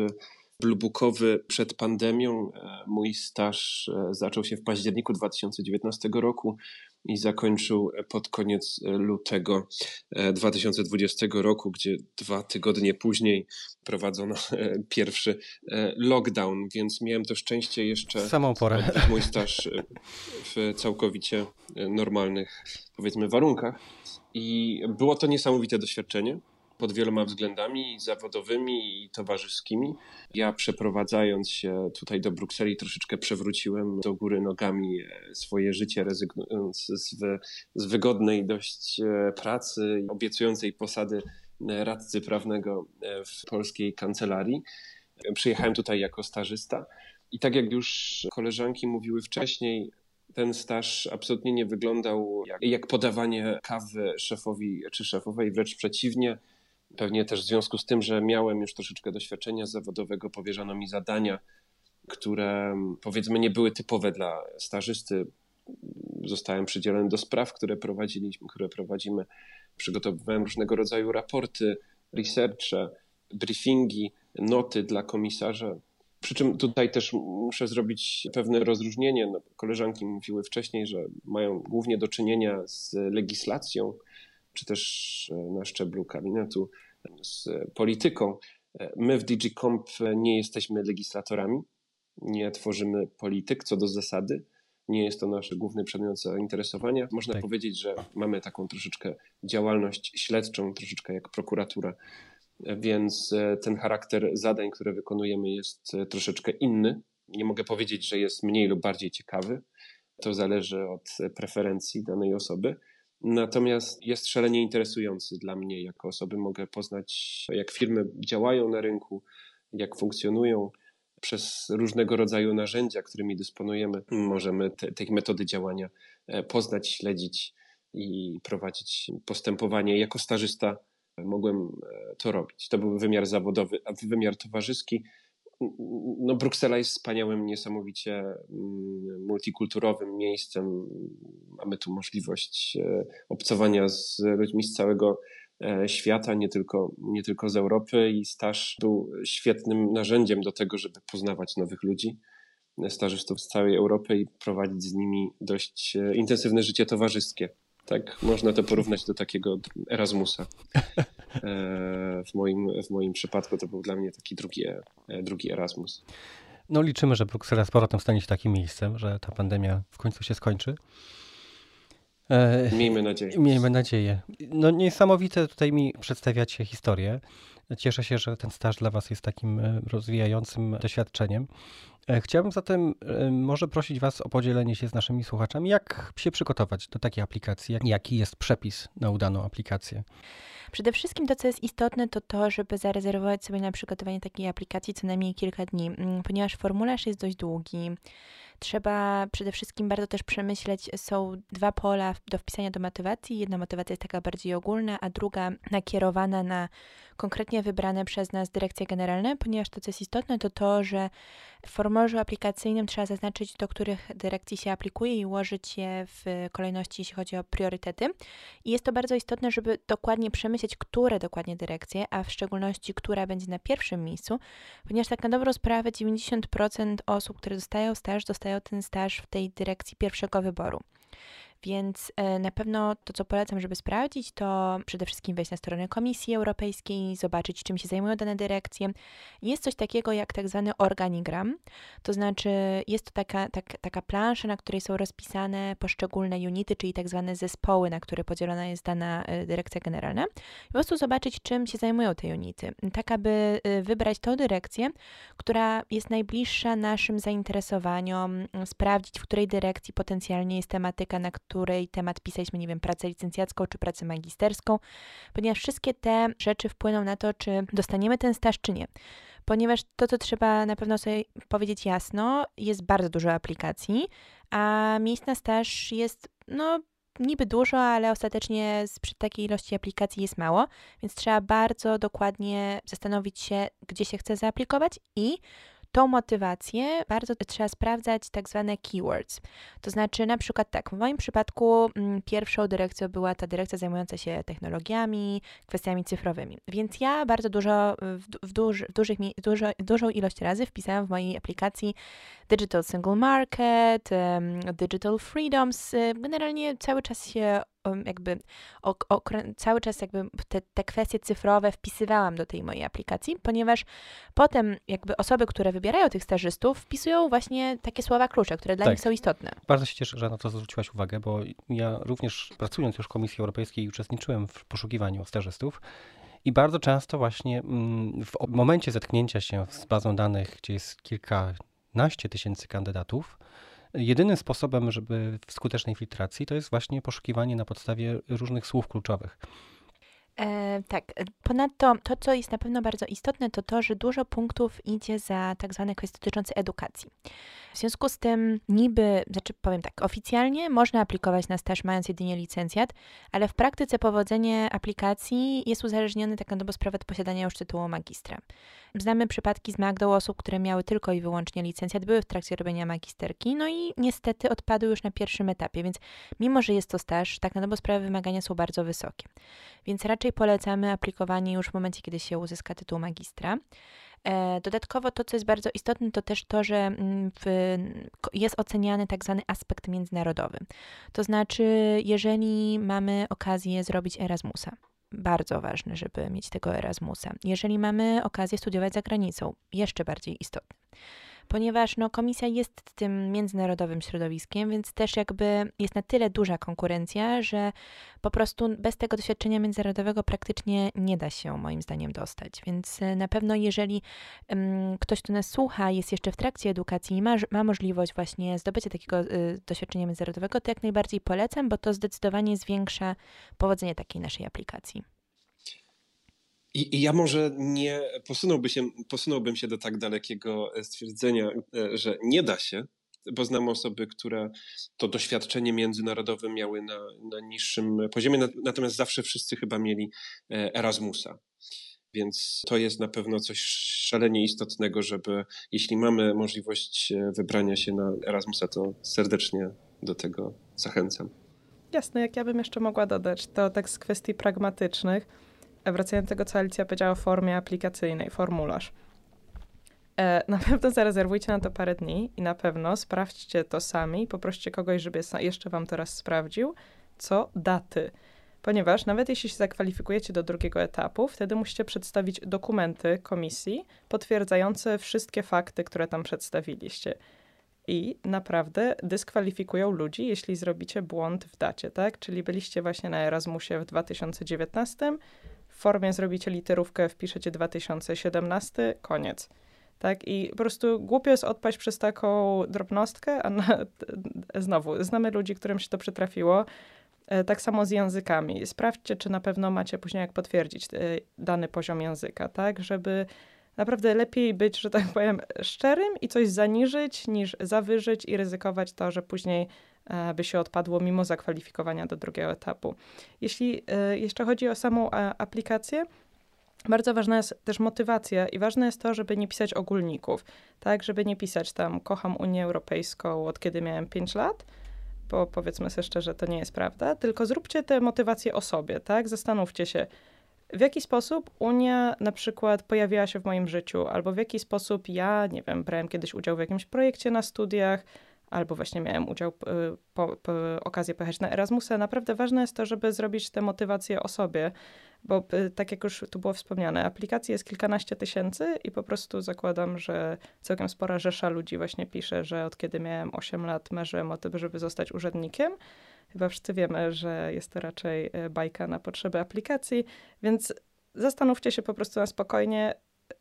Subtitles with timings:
[0.60, 2.52] blubukowy przed pandemią.
[2.56, 6.58] E, mój staż e, zaczął się w październiku 2019 roku
[7.06, 9.68] i zakończył pod koniec lutego
[10.34, 13.48] 2020 e, roku, gdzie dwa tygodnie później
[13.84, 15.40] prowadzono e, pierwszy
[15.72, 18.92] e, lockdown, więc miałem to szczęście jeszcze samą porę.
[19.10, 19.70] mój staż
[20.44, 22.64] w całkowicie normalnych,
[22.96, 23.80] powiedzmy, warunkach.
[24.34, 26.40] I było to niesamowite doświadczenie
[26.80, 29.94] pod wieloma względami zawodowymi i towarzyskimi.
[30.34, 36.86] Ja przeprowadzając się tutaj do Brukseli troszeczkę przewróciłem do góry nogami e, swoje życie, rezygnując
[36.86, 37.20] z,
[37.76, 41.22] z wygodnej dość e, pracy, obiecującej posady
[41.70, 42.88] e, radcy prawnego
[43.26, 44.62] w polskiej kancelarii.
[45.34, 46.86] Przyjechałem tutaj jako stażysta
[47.32, 49.92] i tak jak już koleżanki mówiły wcześniej,
[50.34, 56.38] ten staż absolutnie nie wyglądał jak, jak podawanie kawy szefowi czy szefowej, wręcz przeciwnie.
[56.98, 61.40] Pewnie też w związku z tym, że miałem już troszeczkę doświadczenia zawodowego, powierzano mi zadania,
[62.08, 65.28] które powiedzmy nie były typowe dla stażysty.
[66.26, 69.26] Zostałem przydzielony do spraw, które prowadziliśmy, które prowadzimy.
[69.78, 71.78] Przygotowywałem różnego rodzaju raporty,
[72.14, 72.90] researche,
[73.34, 75.76] briefingi, noty dla komisarza.
[76.20, 79.28] Przy czym tutaj też muszę zrobić pewne rozróżnienie.
[79.28, 83.94] No, koleżanki mówiły wcześniej, że mają głównie do czynienia z legislacją,
[84.54, 86.70] czy też e, na szczeblu gabinetu
[87.24, 88.38] z polityką.
[88.80, 91.62] E, my w DigiComp nie jesteśmy legislatorami,
[92.22, 94.46] nie tworzymy polityk co do zasady.
[94.88, 97.08] Nie jest to nasz główny przedmiot zainteresowania.
[97.12, 97.42] Można tak.
[97.42, 101.94] powiedzieć, że mamy taką troszeczkę działalność śledczą, troszeczkę jak prokuratura,
[102.60, 107.02] więc e, ten charakter zadań, które wykonujemy, jest troszeczkę inny.
[107.28, 109.62] Nie mogę powiedzieć, że jest mniej lub bardziej ciekawy.
[110.22, 112.76] To zależy od preferencji danej osoby.
[113.22, 116.38] Natomiast jest szalenie interesujący dla mnie jako osoby.
[116.38, 119.24] Mogę poznać, jak firmy działają na rynku,
[119.74, 120.72] jak funkcjonują.
[121.22, 125.90] Przez różnego rodzaju narzędzia, którymi dysponujemy, możemy te, te metody działania
[126.28, 127.54] e, poznać, śledzić
[127.94, 130.00] i prowadzić postępowanie.
[130.00, 130.78] Jako stażysta
[131.18, 131.72] mogłem
[132.12, 132.68] e, to robić.
[132.70, 135.04] To był wymiar zawodowy, a wymiar towarzyski
[136.20, 140.90] no Bruksela jest wspaniałym, niesamowicie mm, multikulturowym miejscem.
[141.58, 145.20] Mamy tu możliwość e, obcowania z ludźmi z całego
[145.62, 150.78] e, świata, nie tylko, nie tylko z Europy i staż był świetnym narzędziem do tego,
[150.78, 152.18] żeby poznawać nowych ludzi,
[152.90, 157.50] stażystów z całej Europy i prowadzić z nimi dość e, intensywne życie towarzyskie.
[157.86, 159.58] Tak, można to porównać do takiego
[159.92, 160.46] Erasmusa.
[161.36, 166.06] E, w moim, w moim przypadku to był dla mnie taki drugi, e, drugi Erasmus.
[166.70, 170.24] No liczymy, że Bruksela z powrotem stanie się takim miejscem, że ta pandemia w końcu
[170.24, 170.76] się skończy.
[172.30, 173.40] E, miejmy nadzieję.
[173.40, 174.22] Miejmy nadzieję.
[174.50, 177.20] No niesamowite tutaj mi przedstawiacie historię.
[177.78, 181.48] Cieszę się, że ten staż dla Was jest takim e, rozwijającym doświadczeniem.
[182.10, 186.32] E, chciałbym zatem e, może prosić Was o podzielenie się z naszymi słuchaczami, jak się
[186.32, 190.04] przygotować do takiej aplikacji, jaki jest przepis na udaną aplikację.
[190.72, 194.94] Przede wszystkim to, co jest istotne, to to, żeby zarezerwować sobie na przygotowanie takiej aplikacji
[194.94, 197.92] co najmniej kilka dni, mm, ponieważ formularz jest dość długi.
[198.60, 203.40] Trzeba przede wszystkim bardzo też przemyśleć, są dwa pola do wpisania do motywacji.
[203.40, 206.70] Jedna motywacja jest taka bardziej ogólna, a druga nakierowana na
[207.18, 211.10] konkretnie wybrane przez nas dyrekcje generalne, ponieważ to, co jest istotne, to to, że
[211.66, 217.02] w formularzu aplikacyjnym trzeba zaznaczyć, do których dyrekcji się aplikuje i ułożyć je w kolejności,
[217.02, 218.10] jeśli chodzi o priorytety.
[218.66, 223.28] I jest to bardzo istotne, żeby dokładnie przemyśleć, które dokładnie dyrekcje, a w szczególności, która
[223.28, 224.40] będzie na pierwszym miejscu,
[224.88, 229.50] ponieważ tak na dobrą sprawę 90% osób, które dostają staż, dostają ten staż w tej
[229.50, 230.80] dyrekcji pierwszego wyboru.
[231.64, 235.88] Więc e, na pewno to, co polecam, żeby sprawdzić, to przede wszystkim wejść na stronę
[235.88, 238.90] Komisji Europejskiej, zobaczyć, czym się zajmują dane dyrekcje.
[239.42, 241.58] Jest coś takiego jak tak zwany organigram,
[242.04, 242.50] to znaczy
[242.88, 247.36] jest to taka, tak, taka plansza, na której są rozpisane poszczególne unity, czyli tak zwane
[247.36, 250.26] zespoły, na które podzielona jest dana e, dyrekcja generalna.
[250.68, 254.90] Po prostu zobaczyć, czym się zajmują te unity, tak aby e, wybrać tą dyrekcję,
[255.38, 261.49] która jest najbliższa naszym zainteresowaniom, sprawdzić, w której dyrekcji potencjalnie jest tematyka, na której
[261.92, 264.80] temat pisaliśmy, nie wiem, pracę licencjacką czy pracę magisterską,
[265.34, 268.88] ponieważ wszystkie te rzeczy wpłyną na to, czy dostaniemy ten staż, czy nie.
[269.46, 274.08] Ponieważ to, co trzeba na pewno sobie powiedzieć jasno, jest bardzo dużo aplikacji,
[274.50, 276.80] a miejsc na staż jest, no,
[277.20, 280.68] niby dużo, ale ostatecznie przy takiej ilości aplikacji jest mało,
[281.02, 285.38] więc trzeba bardzo dokładnie zastanowić się, gdzie się chce zaaplikować i
[285.92, 289.42] tą motywację bardzo trzeba sprawdzać tak zwane keywords.
[289.82, 294.18] To znaczy, na przykład tak, w moim przypadku mm, pierwszą dyrekcją była ta dyrekcja zajmująca
[294.18, 296.58] się technologiami, kwestiami cyfrowymi.
[296.68, 298.54] Więc ja bardzo dużo, w, w,
[298.90, 301.96] w dużych, dużo, dużą ilość razy wpisałam w mojej aplikacji
[302.50, 304.10] Digital Single Market,
[304.74, 305.96] Digital Freedoms.
[306.16, 307.62] Generalnie cały czas się
[308.06, 308.40] jakby
[309.56, 313.86] cały czas jakby te, te kwestie cyfrowe wpisywałam do tej mojej aplikacji, ponieważ
[314.34, 318.94] potem jakby osoby, które wybierają tych stażystów, wpisują właśnie takie słowa klucze, które dla tak.
[318.94, 319.52] nich są istotne.
[319.68, 323.40] Bardzo się cieszę, że na to zwróciłaś uwagę, bo ja również pracując już w Komisji
[323.40, 325.82] Europejskiej uczestniczyłem w poszukiwaniu stażystów
[326.46, 331.02] i bardzo często właśnie mm, w momencie zetknięcia się z bazą danych, gdzie jest
[331.94, 333.40] kilkanaście tysięcy kandydatów,
[333.94, 339.38] Jedynym sposobem, żeby w skutecznej filtracji, to jest właśnie poszukiwanie na podstawie różnych słów kluczowych.
[340.40, 344.86] E, tak, ponadto to, co jest na pewno bardzo istotne, to to, że dużo punktów
[344.86, 347.10] idzie za tak zwane kwestie dotyczące edukacji.
[347.74, 352.36] W związku z tym, niby, znaczy powiem tak, oficjalnie można aplikować na staż mając jedynie
[352.36, 352.94] licencjat,
[353.32, 357.90] ale w praktyce powodzenie aplikacji jest uzależnione tak na dobrą sprawę od posiadania już tytułu
[357.90, 358.38] magistra.
[358.96, 362.86] Znamy przypadki z Magdą osób, które miały tylko i wyłącznie licencjat, były w trakcie robienia
[362.86, 365.96] magisterki, no i niestety odpadły już na pierwszym etapie, więc
[366.40, 369.28] mimo, że jest to staż, tak na dobrą sprawę wymagania są bardzo wysokie.
[369.86, 373.58] Więc raczej polecamy aplikowanie już w momencie, kiedy się uzyska tytuł magistra.
[374.24, 377.46] E, dodatkowo to, co jest bardzo istotne, to też to, że mm, w,
[378.34, 380.60] jest oceniany tak zwany aspekt międzynarodowy.
[381.12, 381.64] To znaczy,
[382.06, 384.72] jeżeli mamy okazję zrobić Erasmusa,
[385.12, 387.34] bardzo ważne, żeby mieć tego Erasmusa.
[387.44, 390.80] Jeżeli mamy okazję studiować za granicą, jeszcze bardziej istotne
[391.50, 397.42] ponieważ no, komisja jest tym międzynarodowym środowiskiem, więc też jakby jest na tyle duża konkurencja,
[397.42, 397.72] że
[398.22, 402.62] po prostu bez tego doświadczenia międzynarodowego praktycznie nie da się moim zdaniem dostać.
[402.66, 404.02] Więc e, na pewno jeżeli
[404.50, 408.60] um, ktoś, kto nas słucha, jest jeszcze w trakcie edukacji i ma, ma możliwość właśnie
[408.60, 413.16] zdobycia takiego y, doświadczenia międzynarodowego, to jak najbardziej polecam, bo to zdecydowanie zwiększa
[413.58, 415.04] powodzenie takiej naszej aplikacji.
[416.74, 422.18] I, I, ja może nie posunąłby się, posunąłbym się do tak dalekiego stwierdzenia, e, że
[422.24, 422.84] nie da się,
[423.32, 424.50] bo znam osoby, które
[424.98, 427.00] to doświadczenie międzynarodowe miały na,
[427.32, 430.12] na niższym poziomie, natomiast zawsze wszyscy chyba mieli
[430.52, 431.40] e, Erasmusa.
[432.14, 433.60] Więc to jest na pewno coś
[434.10, 439.70] szalenie istotnego, żeby jeśli mamy możliwość e, wybrania się na Erasmusa, to serdecznie
[440.04, 441.30] do tego zachęcam.
[441.92, 445.28] Jasne, jak ja bym jeszcze mogła dodać, to tak z kwestii pragmatycznych
[445.86, 448.92] wracając do tego, co Alicja powiedziała o formie aplikacyjnej, formularz.
[450.20, 454.72] E, na pewno zarezerwujcie na to parę dni i na pewno sprawdźcie to sami, poproście
[454.72, 456.76] kogoś, żeby jeszcze wam to raz sprawdził,
[457.18, 458.12] co daty.
[458.62, 465.44] Ponieważ nawet jeśli się zakwalifikujecie do drugiego etapu, wtedy musicie przedstawić dokumenty komisji potwierdzające wszystkie
[465.44, 467.14] fakty, które tam przedstawiliście.
[467.88, 472.20] I naprawdę dyskwalifikują ludzi, jeśli zrobicie błąd w dacie, tak?
[472.20, 475.18] Czyli byliście właśnie na Erasmusie w 2019,
[475.80, 479.50] formie zrobicie literówkę, wpiszecie 2017, koniec.
[480.00, 483.68] Tak, i po prostu głupio jest odpaść przez taką drobnostkę, a na,
[484.56, 486.66] znowu, znamy ludzi, którym się to przytrafiło.
[487.28, 488.66] E, tak samo z językami.
[488.66, 490.98] Sprawdźcie, czy na pewno macie później jak potwierdzić e,
[491.38, 493.26] dany poziom języka, tak, żeby
[493.78, 499.12] naprawdę lepiej być, że tak powiem, szczerym i coś zaniżyć, niż zawyżyć i ryzykować to,
[499.12, 499.68] że później
[500.36, 502.96] by się odpadło mimo zakwalifikowania do drugiego etapu.
[503.42, 506.04] Jeśli jeszcze chodzi o samą aplikację,
[506.90, 510.46] bardzo ważna jest też motywacja i ważne jest to, żeby nie pisać ogólników,
[510.80, 514.66] tak, żeby nie pisać tam kocham Unię Europejską od kiedy miałem 5 lat,
[515.30, 519.28] bo powiedzmy sobie szczerze, to nie jest prawda, tylko zróbcie tę motywację o sobie, tak,
[519.28, 520.08] zastanówcie się,
[520.74, 525.10] w jaki sposób Unia na przykład pojawiła się w moim życiu, albo w jaki sposób
[525.10, 528.04] ja, nie wiem, brałem kiedyś udział w jakimś projekcie na studiach,
[528.50, 531.98] albo właśnie miałem udział, y, po, po, okazję pojechać na Erasmusa.
[531.98, 534.72] Naprawdę ważne jest to, żeby zrobić tę motywację o sobie,
[535.24, 539.42] bo y, tak jak już tu było wspomniane, aplikacji jest kilkanaście tysięcy i po prostu
[539.42, 544.32] zakładam, że całkiem spora rzesza ludzi właśnie pisze, że od kiedy miałem 8 lat marzyłem
[544.32, 545.72] o tym, żeby zostać urzędnikiem.
[546.30, 550.06] Chyba wszyscy wiemy, że jest to raczej y, bajka na potrzeby aplikacji,
[550.44, 550.74] więc
[551.16, 552.96] zastanówcie się po prostu na spokojnie,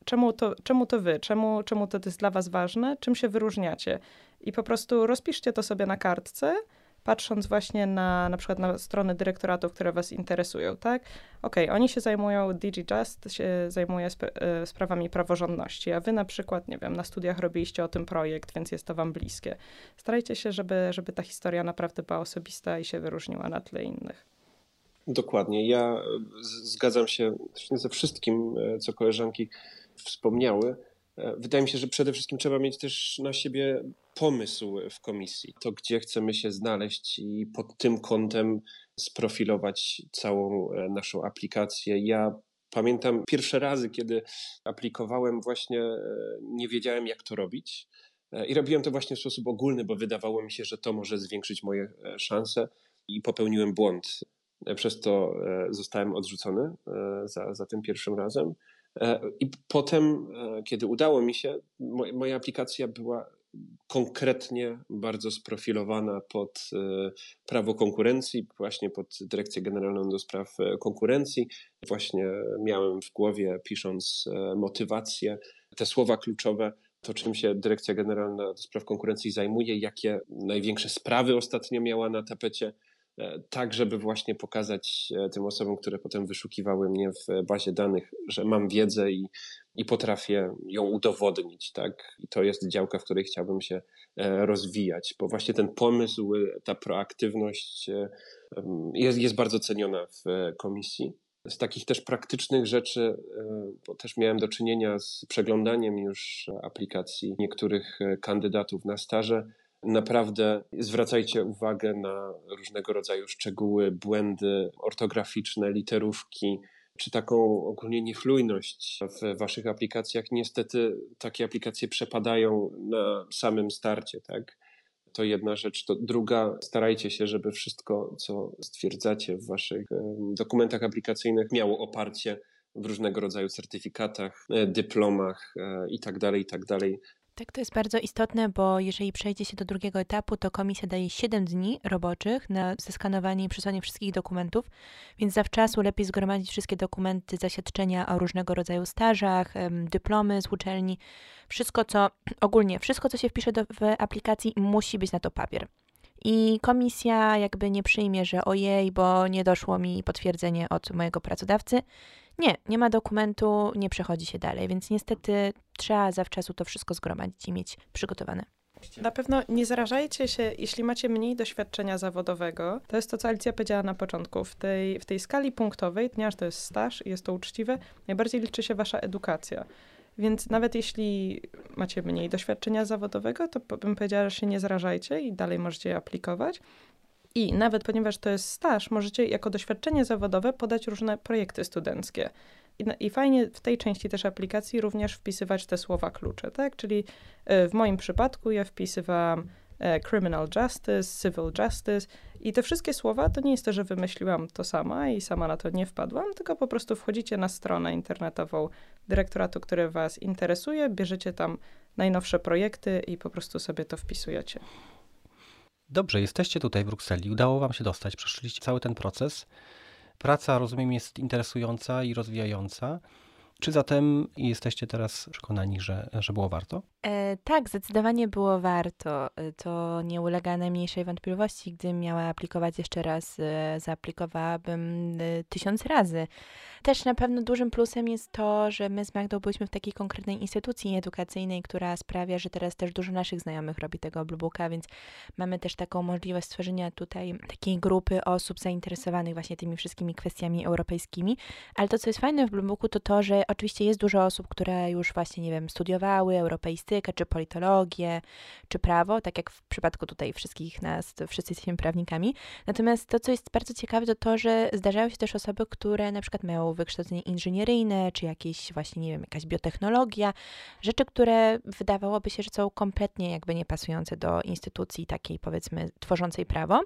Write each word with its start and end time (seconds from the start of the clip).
czemu 0.05 0.33
to, 0.33 0.55
czemu 0.63 0.87
to 0.87 1.01
wy, 1.01 1.21
czemu, 1.21 1.63
czemu 1.63 1.87
to 1.87 1.99
jest 2.07 2.19
dla 2.19 2.31
was 2.31 2.49
ważne, 2.49 2.97
czym 3.01 3.15
się 3.15 3.29
wyróżniacie. 3.29 3.99
I 4.41 4.53
po 4.53 4.63
prostu 4.63 5.07
rozpiszcie 5.07 5.53
to 5.53 5.63
sobie 5.63 5.87
na 5.87 5.97
kartce, 5.97 6.57
patrząc 7.05 7.47
właśnie 7.47 7.87
na 7.87 8.29
na 8.29 8.37
przykład 8.37 8.59
na 8.59 8.79
strony 8.79 9.15
dyrektoratów, 9.15 9.73
które 9.73 9.93
was 9.93 10.13
interesują, 10.13 10.77
tak? 10.77 11.03
Okej, 11.43 11.65
okay, 11.65 11.77
oni 11.77 11.89
się 11.89 12.01
zajmują, 12.01 12.53
DigiJust 12.53 13.33
się 13.33 13.49
zajmuje 13.69 14.07
sp 14.15 14.23
e, 14.35 14.67
sprawami 14.67 15.11
praworządności, 15.11 15.93
a 15.93 16.01
wy 16.01 16.13
na 16.13 16.25
przykład, 16.25 16.69
nie 16.69 16.79
wiem, 16.79 16.97
na 16.97 17.05
studiach 17.05 17.39
robiliście 17.39 17.85
o 17.85 17.89
tym 17.89 18.07
projekt, 18.07 18.55
więc 18.55 18.73
jest 18.73 18.87
to 18.87 18.95
wam 18.95 19.13
bliskie. 19.13 19.57
Starajcie 19.97 20.37
się, 20.37 20.53
żeby, 20.53 20.89
żeby 20.91 21.13
ta 21.13 21.23
historia 21.23 21.65
naprawdę 21.65 22.03
była 22.03 22.21
osobista 22.21 22.79
i 22.79 22.85
się 22.85 23.01
wyróżniła 23.01 23.49
na 23.49 23.61
tle 23.61 23.83
innych. 23.83 24.27
Dokładnie. 25.07 25.69
Ja 25.69 26.03
zgadzam 26.63 27.09
się 27.09 27.37
ze 27.73 27.89
wszystkim, 27.89 28.55
e, 28.59 28.79
co 28.79 28.93
koleżanki 28.93 29.49
wspomniały. 29.95 30.77
E, 31.17 31.37
wydaje 31.37 31.63
mi 31.63 31.69
się, 31.69 31.79
że 31.79 31.89
przede 31.89 32.13
wszystkim 32.13 32.39
trzeba 32.39 32.59
mieć 32.59 32.79
też 32.79 33.19
na 33.19 33.33
siebie 33.33 33.83
pomysł 34.19 34.79
w 34.91 35.01
komisji, 35.01 35.55
to 35.61 35.73
gdzie 35.73 36.01
chcemy 36.01 36.35
się 36.35 36.53
znaleźć 36.53 37.19
i 37.19 37.47
pod 37.55 37.77
tym 37.79 38.01
kątem 38.01 38.61
sprofilować 39.01 40.03
całą 40.13 40.73
e, 40.73 40.89
naszą 40.89 41.25
aplikację. 41.25 41.99
Ja 41.99 42.35
pamiętam 42.71 43.23
pierwsze 43.29 43.59
razy, 43.59 43.91
kiedy 43.91 44.23
aplikowałem, 44.65 45.41
właśnie 45.41 45.83
nie 46.43 46.69
wiedziałem, 46.69 47.07
jak 47.07 47.23
to 47.23 47.35
robić. 47.35 47.89
I 48.49 48.55
robiłem 48.55 48.83
to 48.83 48.91
właśnie 48.91 49.17
w 49.17 49.21
sposób 49.21 49.47
ogólny, 49.47 49.85
bo 49.85 49.97
wydawało 49.97 50.43
mi 50.43 50.53
się, 50.53 50.65
że 50.65 50.79
to 50.79 50.93
może 50.93 51.19
zwiększyć 51.19 51.63
moje 51.63 51.93
szanse 52.19 52.69
i 53.09 53.21
popełniłem 53.23 53.75
błąd. 53.75 54.21
Przez 54.75 55.01
to 55.01 55.35
e, 55.47 55.67
zostałem 55.71 56.15
odrzucony 56.15 56.63
e, 56.87 57.29
za, 57.29 57.55
za 57.55 57.67
tym 57.67 57.83
pierwszym 57.83 58.15
razem. 58.15 58.55
E, 59.01 59.21
I 59.41 59.51
potem, 59.69 60.27
kiedy 60.65 60.87
udało 60.87 61.23
mi 61.23 61.35
się, 61.35 61.59
moja 62.13 62.37
aplikacja 62.37 62.89
była 62.89 63.27
konkretnie 63.87 64.79
bardzo 64.91 65.31
sprofilowana 65.31 66.21
pod 66.29 66.71
prawo 67.47 67.75
konkurencji, 67.75 68.47
właśnie 68.59 68.91
pod 68.91 69.19
Dyrekcję 69.21 69.63
Generalną 69.63 70.09
do 70.09 70.19
Spraw 70.19 70.57
Konkurencji. 70.81 71.49
Właśnie 71.89 72.27
miałem 72.61 73.03
w 73.03 73.13
głowie, 73.13 73.59
pisząc 73.65 74.25
motywację, 74.57 75.39
te 75.77 75.87
słowa 75.87 76.17
kluczowe, 76.17 76.73
to 77.01 77.15
czym 77.15 77.35
się 77.35 77.55
Dyrekcja 77.55 77.95
Generalna 77.95 78.53
do 78.53 78.57
Spraw 78.57 78.85
Konkurencji 78.85 79.31
zajmuje, 79.31 79.79
jakie 79.79 80.21
największe 80.29 80.89
sprawy 80.89 81.37
ostatnio 81.37 81.81
miała 81.81 82.11
na 82.11 82.23
tapecie 82.23 82.73
E, 83.19 83.41
tak, 83.51 83.75
żeby 83.75 83.99
właśnie 83.99 84.35
pokazać 84.35 85.13
e, 85.17 85.29
tym 85.29 85.45
osobom, 85.45 85.77
które 85.77 85.99
potem 85.99 86.27
wyszukiwały 86.27 86.91
mnie 86.91 87.11
w 87.13 87.47
bazie 87.47 87.73
danych, 87.73 88.11
że 88.29 88.45
mam 88.45 88.69
wiedzę 88.69 89.13
i, 89.13 89.27
i 89.79 89.85
potrafię 89.85 90.55
ją 90.67 90.83
udowodnić, 90.83 91.73
tak? 91.73 92.17
I 92.19 92.29
to 92.29 92.43
jest 92.43 92.69
działka, 92.69 92.99
w 92.99 93.05
której 93.05 93.25
chciałbym 93.25 93.61
się 93.61 93.83
e, 94.17 94.47
rozwijać, 94.47 95.15
bo 95.19 95.29
właśnie 95.29 95.55
ten 95.55 95.69
pomysł, 95.69 96.33
ta 96.65 96.75
proaktywność 96.75 97.91
jest, 98.95 99.19
jest 99.19 99.35
bardzo 99.35 99.59
ceniona 99.59 100.07
w 100.07 100.53
komisji. 100.57 101.13
Z 101.49 101.59
takich 101.59 101.85
też 101.85 102.01
praktycznych 102.01 102.67
rzeczy, 102.67 103.17
bo 103.87 103.95
też 103.95 104.17
miałem 104.17 104.39
do 104.39 104.49
czynienia 104.49 104.99
z 104.99 105.27
przeglądaniem 105.29 105.99
już 105.99 106.51
aplikacji 106.63 107.35
niektórych 107.39 107.99
kandydatów 108.21 108.85
na 108.85 108.97
staże, 108.97 109.51
Naprawdę 109.83 110.65
zwracajcie 110.73 111.45
uwagę 111.45 111.95
na 111.95 112.35
różnego 112.57 112.93
rodzaju 112.93 113.29
szczegóły, 113.29 113.91
błędy 113.91 114.71
ortograficzne, 114.79 115.73
literówki, 115.73 116.59
czy 116.99 117.11
taką 117.11 117.67
ogólnie 117.67 118.03
niechlujność 118.03 119.01
w 119.03 119.39
waszych 119.39 119.67
aplikacjach. 119.67 120.25
Niestety 120.33 120.97
takie 121.19 121.45
aplikacje 121.45 121.89
przepadają 121.89 122.71
na 122.79 123.27
samym 123.33 123.71
starcie, 123.71 124.21
tak? 124.21 124.59
To 125.13 125.25
jedna 125.25 125.57
rzecz. 125.57 125.85
To 125.85 125.95
druga, 125.95 126.57
starajcie 126.63 127.11
się, 127.11 127.27
żeby 127.27 127.53
wszystko, 127.53 128.17
co 128.19 128.53
stwierdzacie 128.63 129.37
w 129.37 129.47
waszych 129.47 129.87
dokumentach 130.33 130.83
aplikacyjnych, 130.83 131.53
miało 131.53 131.79
oparcie 131.79 132.41
w 132.75 132.87
różnego 132.87 133.21
rodzaju 133.21 133.49
certyfikatach, 133.49 134.47
e, 134.51 134.67
dyplomach 134.67 135.55
itd., 135.91 136.29
e, 136.29 136.39
itd. 136.39 136.79
Tak 137.39 137.53
to 137.53 137.61
jest 137.61 137.75
bardzo 137.75 137.99
istotne, 137.99 138.49
bo 138.49 138.81
jeżeli 138.81 139.13
przejdzie 139.13 139.45
się 139.45 139.57
do 139.57 139.65
drugiego 139.65 140.01
etapu, 140.01 140.37
to 140.37 140.51
komisja 140.51 140.89
daje 140.89 141.11
7 141.11 141.45
dni 141.45 141.81
roboczych 141.85 142.51
na 142.51 142.75
zeskanowanie 142.79 143.45
i 143.45 143.49
przesłanie 143.49 143.83
wszystkich 143.83 144.13
dokumentów, 144.13 144.71
więc 145.19 145.35
zawczasu 145.35 145.83
lepiej 145.83 146.07
zgromadzić 146.07 146.51
wszystkie 146.51 146.77
dokumenty, 146.77 147.37
zaświadczenia 147.37 148.07
o 148.09 148.19
różnego 148.19 148.55
rodzaju 148.55 148.87
stażach, 148.87 149.55
dyplomy 149.71 150.43
z 150.43 150.47
uczelni, 150.53 150.99
wszystko 151.49 151.85
co, 151.85 152.11
ogólnie 152.41 152.79
wszystko 152.79 153.09
co 153.09 153.17
się 153.17 153.29
wpisze 153.29 153.53
do, 153.53 153.65
w 153.65 153.95
aplikacji 153.99 154.53
musi 154.57 154.99
być 154.99 155.13
na 155.13 155.21
to 155.21 155.31
papier. 155.31 155.67
I 156.25 156.59
komisja 156.63 157.37
jakby 157.37 157.71
nie 157.71 157.83
przyjmie, 157.83 158.25
że 158.25 158.45
ojej, 158.45 158.93
bo 158.93 159.29
nie 159.29 159.45
doszło 159.45 159.79
mi 159.79 160.03
potwierdzenie 160.03 160.69
od 160.69 160.91
mojego 160.91 161.21
pracodawcy. 161.21 161.83
Nie, 162.39 162.55
nie 162.69 162.79
ma 162.79 162.91
dokumentu, 162.91 163.73
nie 163.77 163.89
przechodzi 163.89 164.27
się 164.27 164.39
dalej, 164.39 164.69
więc 164.69 164.91
niestety 164.91 165.53
trzeba 165.79 166.13
zawczasu 166.13 166.55
to 166.55 166.65
wszystko 166.65 166.95
zgromadzić 166.95 167.49
i 167.49 167.53
mieć 167.53 167.77
przygotowane. 167.93 168.45
Na 169.03 169.11
pewno 169.11 169.43
nie 169.49 169.67
zarażajcie 169.67 170.29
się, 170.29 170.53
jeśli 170.59 170.85
macie 170.85 171.09
mniej 171.09 171.37
doświadczenia 171.37 171.99
zawodowego. 171.99 172.81
To 172.87 172.97
jest 172.97 173.11
to, 173.11 173.19
co 173.19 173.29
Alicja 173.29 173.53
powiedziała 173.53 173.83
na 173.83 173.95
początku. 173.95 174.45
W 174.45 174.55
tej, 174.55 175.01
w 175.01 175.05
tej 175.05 175.19
skali 175.19 175.53
punktowej, 175.53 176.11
ponieważ 176.11 176.37
to 176.37 176.45
jest 176.45 176.59
staż 176.59 177.07
i 177.07 177.11
jest 177.11 177.25
to 177.25 177.33
uczciwe, 177.33 177.79
najbardziej 178.09 178.41
liczy 178.41 178.63
się 178.63 178.75
wasza 178.75 178.99
edukacja. 178.99 179.65
Więc 180.19 180.51
nawet 180.51 180.75
jeśli 180.75 181.41
macie 181.77 182.03
mniej 182.03 182.29
doświadczenia 182.29 182.85
zawodowego, 182.85 183.49
to 183.49 183.77
bym 183.77 183.95
powiedziała, 183.97 184.31
że 184.31 184.37
się 184.37 184.47
nie 184.47 184.61
zarażajcie 184.61 185.21
i 185.21 185.33
dalej 185.33 185.59
możecie 185.59 185.97
aplikować. 185.97 186.61
I 187.39 187.53
nawet 187.53 187.85
ponieważ 187.85 188.19
to 188.19 188.31
jest 188.31 188.51
staż, 188.51 188.91
możecie 188.91 189.25
jako 189.25 189.51
doświadczenie 189.51 190.05
zawodowe 190.05 190.53
podać 190.53 190.87
różne 190.87 191.19
projekty 191.19 191.65
studenckie. 191.65 192.31
I, 192.79 192.85
I, 193.01 193.11
fajnie 193.11 193.47
w 193.47 193.61
tej 193.61 193.79
części 193.79 194.09
też 194.09 194.25
aplikacji 194.25 194.81
również 194.81 195.15
wpisywać 195.15 195.67
te 195.67 195.79
słowa 195.79 196.11
klucze, 196.11 196.51
tak? 196.51 196.77
Czyli 196.77 197.05
e, 197.45 197.69
w 197.69 197.75
moim 197.75 197.97
przypadku 197.97 198.51
ja 198.51 198.65
wpisywałam 198.65 199.49
e, 199.79 200.01
criminal 200.01 200.49
justice, 200.57 201.03
civil 201.23 201.53
justice 201.59 202.07
i 202.41 202.53
te 202.53 202.63
wszystkie 202.63 202.95
słowa 202.95 203.29
to 203.29 203.41
nie 203.41 203.51
jest 203.51 203.65
to, 203.65 203.73
że 203.73 203.85
wymyśliłam 203.85 204.49
to 204.49 204.65
sama 204.65 205.09
i 205.09 205.21
sama 205.21 205.49
na 205.49 205.57
to 205.57 205.71
nie 205.71 205.87
wpadłam, 205.87 206.35
tylko 206.35 206.57
po 206.57 206.67
prostu 206.67 206.97
wchodzicie 206.97 207.37
na 207.37 207.49
stronę 207.49 207.93
internetową 207.93 208.69
dyrektoratu, 209.09 209.61
który 209.61 209.91
was 209.91 210.19
interesuje, 210.19 210.89
bierzecie 210.91 211.33
tam 211.33 211.59
najnowsze 211.97 212.39
projekty 212.39 213.03
i 213.07 213.19
po 213.19 213.31
prostu 213.31 213.59
sobie 213.59 213.85
to 213.85 213.97
wpisujecie. 213.97 214.61
Dobrze, 215.91 216.21
jesteście 216.21 216.61
tutaj 216.61 216.85
w 216.85 216.87
Brukseli, 216.87 217.31
udało 217.31 217.61
Wam 217.61 217.73
się 217.73 217.85
dostać, 217.85 218.17
przeszliście 218.17 218.61
cały 218.61 218.81
ten 218.81 218.95
proces. 218.95 219.47
praca, 220.19 220.59
rozumiem, 220.59 220.93
jest 220.93 221.19
interesująca 221.19 222.05
i 222.05 222.15
rozwijająca. 222.15 223.01
Czy 223.61 223.73
zatem 223.73 224.29
jesteście 224.37 224.87
teraz 224.87 225.29
przekonani, 225.33 225.81
że, 225.81 226.11
że 226.13 226.33
było 226.33 226.49
warto? 226.49 226.83
E, 227.07 227.37
tak, 227.45 227.69
zdecydowanie 227.69 228.29
było 228.29 228.61
warto. 228.61 229.37
E, 229.37 229.53
to 229.53 230.03
nie 230.03 230.21
ulega 230.21 230.57
najmniejszej 230.57 231.05
wątpliwości. 231.05 231.73
Gdybym 231.73 232.01
miała 232.01 232.23
aplikować 232.23 232.79
jeszcze 232.79 233.03
raz, 233.03 233.37
e, 233.41 233.81
zaaplikowałabym 233.81 235.13
e, 235.21 235.45
tysiąc 235.45 235.87
razy. 235.87 236.27
Też 236.83 237.05
na 237.05 237.15
pewno 237.15 237.43
dużym 237.43 237.71
plusem 237.71 238.09
jest 238.09 238.33
to, 238.33 238.71
że 238.71 238.89
my 238.89 239.05
z 239.05 239.15
Magdą 239.15 239.41
byliśmy 239.41 239.67
w 239.67 239.71
takiej 239.71 239.93
konkretnej 239.93 240.41
instytucji 240.41 240.97
edukacyjnej, 240.97 241.63
która 241.63 241.97
sprawia, 241.97 242.39
że 242.39 242.51
teraz 242.51 242.77
też 242.77 242.93
dużo 242.93 243.13
naszych 243.13 243.41
znajomych 243.41 243.79
robi 243.79 243.99
tego 243.99 244.25
Bluebooka, 244.25 244.69
więc 244.69 244.85
mamy 245.37 245.59
też 245.59 245.75
taką 245.75 246.03
możliwość 246.03 246.47
stworzenia 246.47 246.91
tutaj 246.91 247.39
takiej 247.49 247.79
grupy 247.79 248.25
osób 248.25 248.59
zainteresowanych 248.59 249.35
właśnie 249.35 249.57
tymi 249.57 249.77
wszystkimi 249.77 250.15
kwestiami 250.15 250.67
europejskimi. 250.67 251.37
Ale 251.75 251.89
to, 251.89 251.99
co 251.99 252.11
jest 252.11 252.21
fajne 252.21 252.47
w 252.47 252.51
Bluebooku, 252.51 252.89
to 252.89 253.01
to, 253.01 253.23
że 253.23 253.43
oczywiście 253.49 253.85
jest 253.85 254.01
dużo 254.01 254.25
osób, 254.25 254.49
które 254.49 254.91
już 254.91 255.13
właśnie, 255.13 255.43
nie 255.43 255.51
wiem, 255.51 255.71
studiowały 255.71 256.39
czy 257.15 257.27
politologię, 257.27 258.21
czy 258.69 258.79
prawo, 258.79 259.21
tak 259.21 259.37
jak 259.37 259.51
w 259.51 259.63
przypadku 259.63 260.07
tutaj 260.07 260.33
wszystkich 260.33 260.83
nas, 260.83 261.15
wszyscy 261.29 261.53
jesteśmy 261.53 261.77
prawnikami. 261.77 262.35
Natomiast 262.67 263.09
to, 263.09 263.21
co 263.21 263.31
jest 263.31 263.51
bardzo 263.51 263.75
ciekawe, 263.75 264.07
to 264.07 264.15
to, 264.15 264.39
że 264.39 264.71
zdarzają 264.73 265.09
się 265.09 265.17
też 265.17 265.35
osoby, 265.35 265.67
które 265.67 266.13
na 266.13 266.21
przykład 266.21 266.43
mają 266.43 266.75
wykształcenie 266.75 267.21
inżynieryjne, 267.21 268.13
czy 268.13 268.27
jakieś 268.27 268.73
właśnie, 268.73 269.03
nie 269.03 269.11
wiem, 269.11 269.21
jakaś 269.21 269.47
biotechnologia, 269.47 270.35
rzeczy, 270.83 271.05
które 271.05 271.59
wydawałoby 271.65 272.31
się, 272.31 272.43
że 272.43 272.51
są 272.53 272.71
kompletnie 272.71 273.31
jakby 273.31 273.55
niepasujące 273.55 274.17
do 274.17 274.43
instytucji 274.43 275.07
takiej, 275.07 275.39
powiedzmy, 275.39 275.91
tworzącej 276.01 276.47
prawo, 276.47 276.81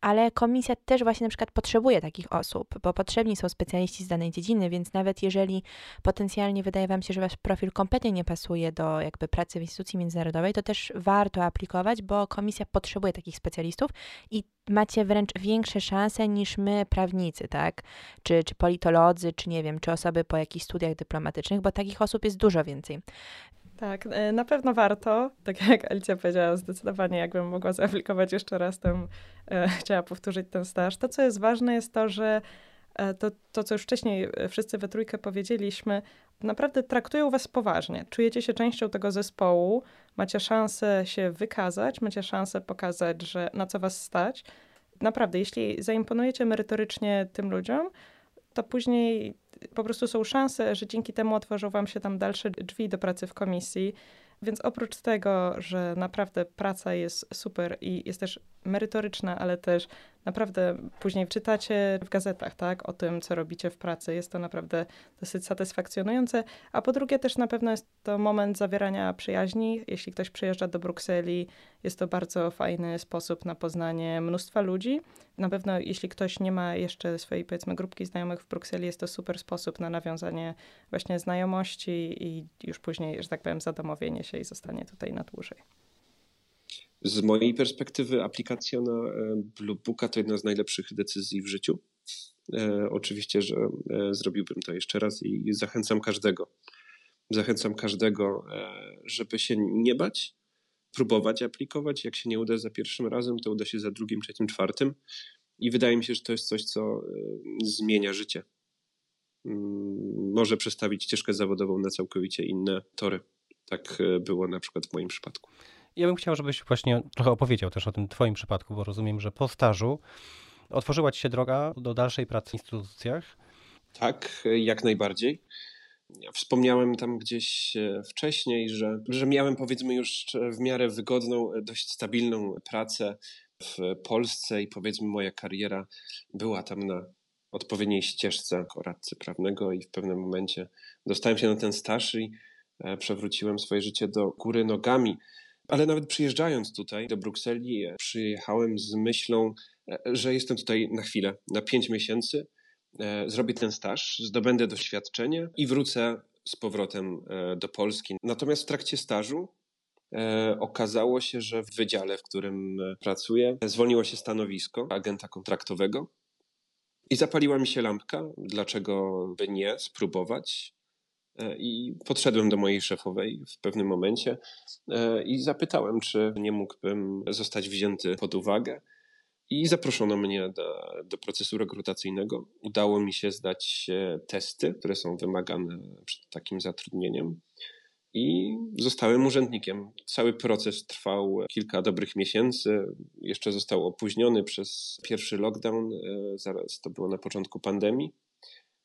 ale 0.00 0.30
komisja 0.30 0.76
też 0.76 1.02
właśnie 1.02 1.24
na 1.24 1.28
przykład 1.28 1.50
potrzebuje 1.50 2.00
takich 2.00 2.32
osób, 2.32 2.74
bo 2.82 2.92
potrzebni 2.92 3.36
są 3.36 3.48
specjaliści 3.48 4.04
z 4.04 4.08
danej 4.08 4.30
dziedziny, 4.30 4.70
więc 4.70 4.92
nawet 4.92 5.22
jeżeli 5.22 5.62
potencjalnie 6.02 6.62
wydaje 6.62 6.88
Wam 6.88 7.02
się, 7.02 7.14
że 7.14 7.20
Wasz 7.20 7.36
profil 7.36 7.72
kompletnie 7.72 8.12
nie 8.12 8.24
pasuje 8.24 8.72
do 8.72 9.00
jakby 9.00 9.28
pracy 9.28 9.43
w 9.52 9.56
instytucji 9.56 9.98
międzynarodowej, 9.98 10.52
to 10.52 10.62
też 10.62 10.92
warto 10.94 11.44
aplikować, 11.44 12.02
bo 12.02 12.26
komisja 12.26 12.66
potrzebuje 12.66 13.12
takich 13.12 13.36
specjalistów 13.36 13.90
i 14.30 14.44
macie 14.70 15.04
wręcz 15.04 15.30
większe 15.40 15.80
szanse 15.80 16.28
niż 16.28 16.58
my, 16.58 16.86
prawnicy, 16.88 17.48
tak? 17.48 17.82
Czy, 18.22 18.44
czy 18.44 18.54
politolodzy, 18.54 19.32
czy 19.32 19.48
nie 19.48 19.62
wiem, 19.62 19.80
czy 19.80 19.92
osoby 19.92 20.24
po 20.24 20.36
jakichś 20.36 20.64
studiach 20.64 20.94
dyplomatycznych, 20.94 21.60
bo 21.60 21.72
takich 21.72 22.02
osób 22.02 22.24
jest 22.24 22.36
dużo 22.36 22.64
więcej. 22.64 23.00
Tak, 23.76 24.06
e, 24.10 24.32
na 24.32 24.44
pewno 24.44 24.74
warto. 24.74 25.30
Tak 25.44 25.68
jak 25.68 25.90
Alicja 25.90 26.16
powiedziała, 26.16 26.56
zdecydowanie 26.56 27.18
jakbym 27.18 27.48
mogła 27.48 27.72
zaaplikować 27.72 28.32
jeszcze 28.32 28.58
raz, 28.58 28.78
to 28.78 29.08
e, 29.50 29.68
chciała 29.68 30.02
powtórzyć 30.02 30.46
ten 30.50 30.64
staż. 30.64 30.96
To, 30.96 31.08
co 31.08 31.22
jest 31.22 31.40
ważne, 31.40 31.74
jest 31.74 31.92
to, 31.92 32.08
że 32.08 32.40
to, 33.18 33.30
to, 33.52 33.64
co 33.64 33.74
już 33.74 33.82
wcześniej 33.82 34.28
e, 34.36 34.48
wszyscy 34.48 34.78
we 34.78 34.88
trójkę 34.88 35.18
powiedzieliśmy, 35.18 36.02
naprawdę 36.42 36.82
traktują 36.82 37.30
was 37.30 37.48
poważnie. 37.48 38.04
Czujecie 38.10 38.42
się 38.42 38.54
częścią 38.54 38.90
tego 38.90 39.10
zespołu, 39.10 39.82
macie 40.16 40.40
szansę 40.40 41.02
się 41.04 41.30
wykazać, 41.30 42.00
macie 42.00 42.22
szansę 42.22 42.60
pokazać, 42.60 43.22
że 43.22 43.50
na 43.54 43.66
co 43.66 43.78
was 43.78 44.02
stać. 44.02 44.44
Naprawdę, 45.00 45.38
jeśli 45.38 45.82
zaimponujecie 45.82 46.44
merytorycznie 46.44 47.28
tym 47.32 47.50
ludziom, 47.50 47.90
to 48.54 48.62
później 48.62 49.34
po 49.74 49.84
prostu 49.84 50.06
są 50.06 50.24
szanse, 50.24 50.74
że 50.74 50.86
dzięki 50.86 51.12
temu 51.12 51.34
otworzą 51.34 51.70
wam 51.70 51.86
się 51.86 52.00
tam 52.00 52.18
dalsze 52.18 52.50
drzwi 52.50 52.88
do 52.88 52.98
pracy 52.98 53.26
w 53.26 53.34
komisji. 53.34 53.94
Więc 54.42 54.60
oprócz 54.60 54.96
tego, 54.96 55.54
że 55.58 55.94
naprawdę 55.96 56.44
praca 56.44 56.94
jest 56.94 57.34
super 57.34 57.76
i 57.80 58.02
jest 58.06 58.20
też 58.20 58.40
merytoryczna, 58.64 59.38
ale 59.38 59.56
też 59.56 59.88
naprawdę 60.24 60.76
później 61.00 61.26
czytacie 61.26 61.98
w 62.02 62.08
gazetach, 62.08 62.54
tak, 62.54 62.88
o 62.88 62.92
tym, 62.92 63.20
co 63.20 63.34
robicie 63.34 63.70
w 63.70 63.76
pracy. 63.76 64.14
Jest 64.14 64.32
to 64.32 64.38
naprawdę 64.38 64.86
dosyć 65.20 65.46
satysfakcjonujące. 65.46 66.44
A 66.72 66.82
po 66.82 66.92
drugie 66.92 67.18
też 67.18 67.36
na 67.36 67.46
pewno 67.46 67.70
jest 67.70 67.86
to 68.02 68.18
moment 68.18 68.58
zawierania 68.58 69.12
przyjaźni. 69.12 69.84
Jeśli 69.86 70.12
ktoś 70.12 70.30
przyjeżdża 70.30 70.68
do 70.68 70.78
Brukseli, 70.78 71.46
jest 71.82 71.98
to 71.98 72.06
bardzo 72.06 72.50
fajny 72.50 72.98
sposób 72.98 73.44
na 73.44 73.54
poznanie 73.54 74.20
mnóstwa 74.20 74.60
ludzi. 74.60 75.00
Na 75.38 75.48
pewno 75.48 75.78
jeśli 75.78 76.08
ktoś 76.08 76.40
nie 76.40 76.52
ma 76.52 76.76
jeszcze 76.76 77.18
swojej, 77.18 77.44
powiedzmy, 77.44 77.74
grupki 77.74 78.06
znajomych 78.06 78.42
w 78.42 78.48
Brukseli, 78.48 78.86
jest 78.86 79.00
to 79.00 79.06
super 79.06 79.38
sposób 79.38 79.80
na 79.80 79.90
nawiązanie 79.90 80.54
właśnie 80.90 81.18
znajomości 81.18 82.16
i 82.20 82.46
już 82.64 82.78
później, 82.78 83.22
że 83.22 83.28
tak 83.28 83.42
powiem, 83.42 83.60
zadomowienie 83.60 84.24
się 84.24 84.38
i 84.38 84.44
zostanie 84.44 84.84
tutaj 84.84 85.12
na 85.12 85.22
dłużej. 85.22 85.83
Z 87.04 87.22
mojej 87.22 87.54
perspektywy 87.54 88.22
aplikacja 88.22 88.80
na 88.80 88.92
e, 88.92 89.42
Bluebooka 89.58 90.08
to 90.08 90.20
jedna 90.20 90.38
z 90.38 90.44
najlepszych 90.44 90.94
decyzji 90.94 91.42
w 91.42 91.46
życiu. 91.46 91.78
E, 92.52 92.88
oczywiście, 92.90 93.42
że 93.42 93.56
e, 93.90 94.14
zrobiłbym 94.14 94.62
to 94.62 94.74
jeszcze 94.74 94.98
raz 94.98 95.22
i 95.22 95.52
zachęcam 95.52 96.00
każdego. 96.00 96.50
Zachęcam 97.30 97.74
każdego, 97.74 98.44
żeby 99.04 99.38
się 99.38 99.56
nie 99.58 99.94
bać, 99.94 100.36
próbować 100.94 101.42
aplikować. 101.42 102.04
Jak 102.04 102.16
się 102.16 102.30
nie 102.30 102.40
uda 102.40 102.58
za 102.58 102.70
pierwszym 102.70 103.06
razem, 103.06 103.38
to 103.38 103.50
uda 103.50 103.64
się 103.64 103.80
za 103.80 103.90
drugim, 103.90 104.20
trzecim, 104.20 104.46
czwartym. 104.46 104.94
I 105.58 105.70
wydaje 105.70 105.96
mi 105.96 106.04
się, 106.04 106.14
że 106.14 106.20
to 106.20 106.32
jest 106.32 106.48
coś, 106.48 106.64
co 106.64 107.04
zmienia 107.64 108.12
życie. 108.12 108.42
Mm, 109.44 110.32
może 110.32 110.56
przestawić 110.56 111.04
ścieżkę 111.04 111.34
zawodową 111.34 111.78
na 111.78 111.90
całkowicie 111.90 112.44
inne 112.44 112.82
tory. 112.96 113.20
Tak 113.66 113.98
było 114.20 114.48
na 114.48 114.60
przykład 114.60 114.86
w 114.86 114.92
moim 114.92 115.08
przypadku. 115.08 115.50
Ja 115.96 116.06
bym 116.06 116.16
chciał, 116.16 116.36
żebyś 116.36 116.64
właśnie 116.64 117.02
trochę 117.14 117.30
opowiedział 117.30 117.70
też 117.70 117.86
o 117.86 117.92
tym 117.92 118.08
twoim 118.08 118.34
przypadku, 118.34 118.74
bo 118.74 118.84
rozumiem, 118.84 119.20
że 119.20 119.32
po 119.32 119.48
stażu 119.48 119.98
otworzyła 120.70 121.12
ci 121.12 121.20
się 121.20 121.28
droga 121.28 121.74
do 121.76 121.94
dalszej 121.94 122.26
pracy 122.26 122.50
w 122.50 122.54
instytucjach. 122.54 123.36
Tak, 123.92 124.48
jak 124.56 124.84
najbardziej. 124.84 125.42
Ja 126.20 126.32
wspomniałem 126.32 126.94
tam 126.94 127.18
gdzieś 127.18 127.76
e, 127.76 128.02
wcześniej, 128.08 128.68
że, 128.68 128.98
że 129.08 129.26
miałem 129.26 129.56
powiedzmy 129.56 129.94
już 129.94 130.26
w 130.52 130.60
miarę 130.60 130.88
wygodną, 130.88 131.52
dość 131.62 131.90
stabilną 131.90 132.54
pracę 132.70 133.16
w 133.62 133.78
Polsce 134.04 134.62
i 134.62 134.68
powiedzmy 134.68 135.08
moja 135.08 135.30
kariera 135.30 135.86
była 136.34 136.62
tam 136.62 136.78
na 136.86 137.02
odpowiedniej 137.52 138.02
ścieżce 138.02 138.64
radcy 138.84 139.16
prawnego 139.16 139.72
i 139.72 139.82
w 139.82 139.88
pewnym 139.88 140.20
momencie 140.20 140.68
dostałem 141.06 141.38
się 141.38 141.48
na 141.48 141.56
ten 141.56 141.72
staż 141.72 142.14
i 142.14 142.32
e, 142.80 142.96
przewróciłem 142.96 143.58
swoje 143.58 143.82
życie 143.82 144.08
do 144.08 144.28
góry 144.28 144.64
nogami. 144.64 145.16
Ale 145.68 145.86
nawet 145.86 146.06
przyjeżdżając 146.06 146.72
tutaj 146.72 147.08
do 147.08 147.16
Brukseli, 147.16 147.84
e, 147.84 147.96
przyjechałem 147.98 148.78
z 148.78 148.94
myślą, 148.94 149.54
e, 149.90 149.98
że 150.06 150.34
jestem 150.34 150.56
tutaj 150.56 150.88
na 150.92 151.02
chwilę, 151.02 151.36
na 151.52 151.62
pięć 151.62 151.88
miesięcy, 151.88 152.46
e, 153.00 153.30
zrobię 153.30 153.54
ten 153.54 153.72
staż, 153.72 154.18
zdobędę 154.18 154.66
doświadczenie 154.66 155.48
i 155.56 155.66
wrócę 155.66 156.20
z 156.48 156.56
powrotem 156.56 157.24
do 157.56 157.68
Polski. 157.68 158.16
Natomiast 158.22 158.62
w 158.62 158.66
trakcie 158.66 158.96
stażu 158.96 159.48
okazało 160.60 161.20
się, 161.20 161.40
że 161.40 161.62
w 161.62 161.76
wydziale, 161.76 162.18
w 162.18 162.22
którym 162.22 162.76
pracuję, 163.00 163.58
zwolniło 163.64 164.04
się 164.04 164.16
stanowisko 164.16 164.86
agenta 164.90 165.28
kontraktowego. 165.28 166.12
I 167.10 167.16
zapaliła 167.16 167.58
mi 167.58 167.66
się 167.66 167.82
lampka, 167.82 168.22
dlaczego 168.38 169.26
by 169.38 169.48
nie 169.48 169.78
spróbować. 169.78 170.74
E, 171.38 171.56
I 171.56 171.94
podszedłem 172.04 172.48
do 172.48 172.56
mojej 172.56 172.80
szefowej 172.80 173.44
w 173.48 173.58
pewnym 173.58 173.86
momencie 173.86 174.38
e, 174.88 175.22
i 175.22 175.38
zapytałem, 175.38 176.00
czy 176.00 176.34
nie 176.36 176.52
mógłbym 176.52 177.24
zostać 177.30 177.68
wzięty 177.68 178.16
pod 178.16 178.34
uwagę. 178.34 178.80
I 179.50 179.66
zaproszono 179.66 180.16
mnie 180.16 180.48
do, 180.48 180.80
do 181.04 181.18
procesu 181.18 181.58
rekrutacyjnego. 181.58 182.48
Udało 182.60 183.00
mi 183.00 183.12
się 183.12 183.30
zdać 183.32 183.90
testy, 184.26 184.74
które 184.74 184.96
są 184.96 185.16
wymagane 185.16 185.78
przed 186.04 186.30
takim 186.30 186.60
zatrudnieniem. 186.60 187.40
I 188.14 188.56
zostałem 188.78 189.26
urzędnikiem. 189.26 189.90
Cały 190.06 190.32
proces 190.32 190.86
trwał 190.86 191.40
kilka 191.48 191.82
dobrych 191.82 192.16
miesięcy. 192.16 192.86
Jeszcze 193.20 193.52
został 193.52 193.86
opóźniony 193.86 194.44
przez 194.44 194.98
pierwszy 195.02 195.38
lockdown. 195.38 195.92
E, 195.92 195.98
zaraz 196.38 196.80
to 196.80 196.90
było 196.90 197.08
na 197.08 197.18
początku 197.18 197.60
pandemii. 197.60 198.12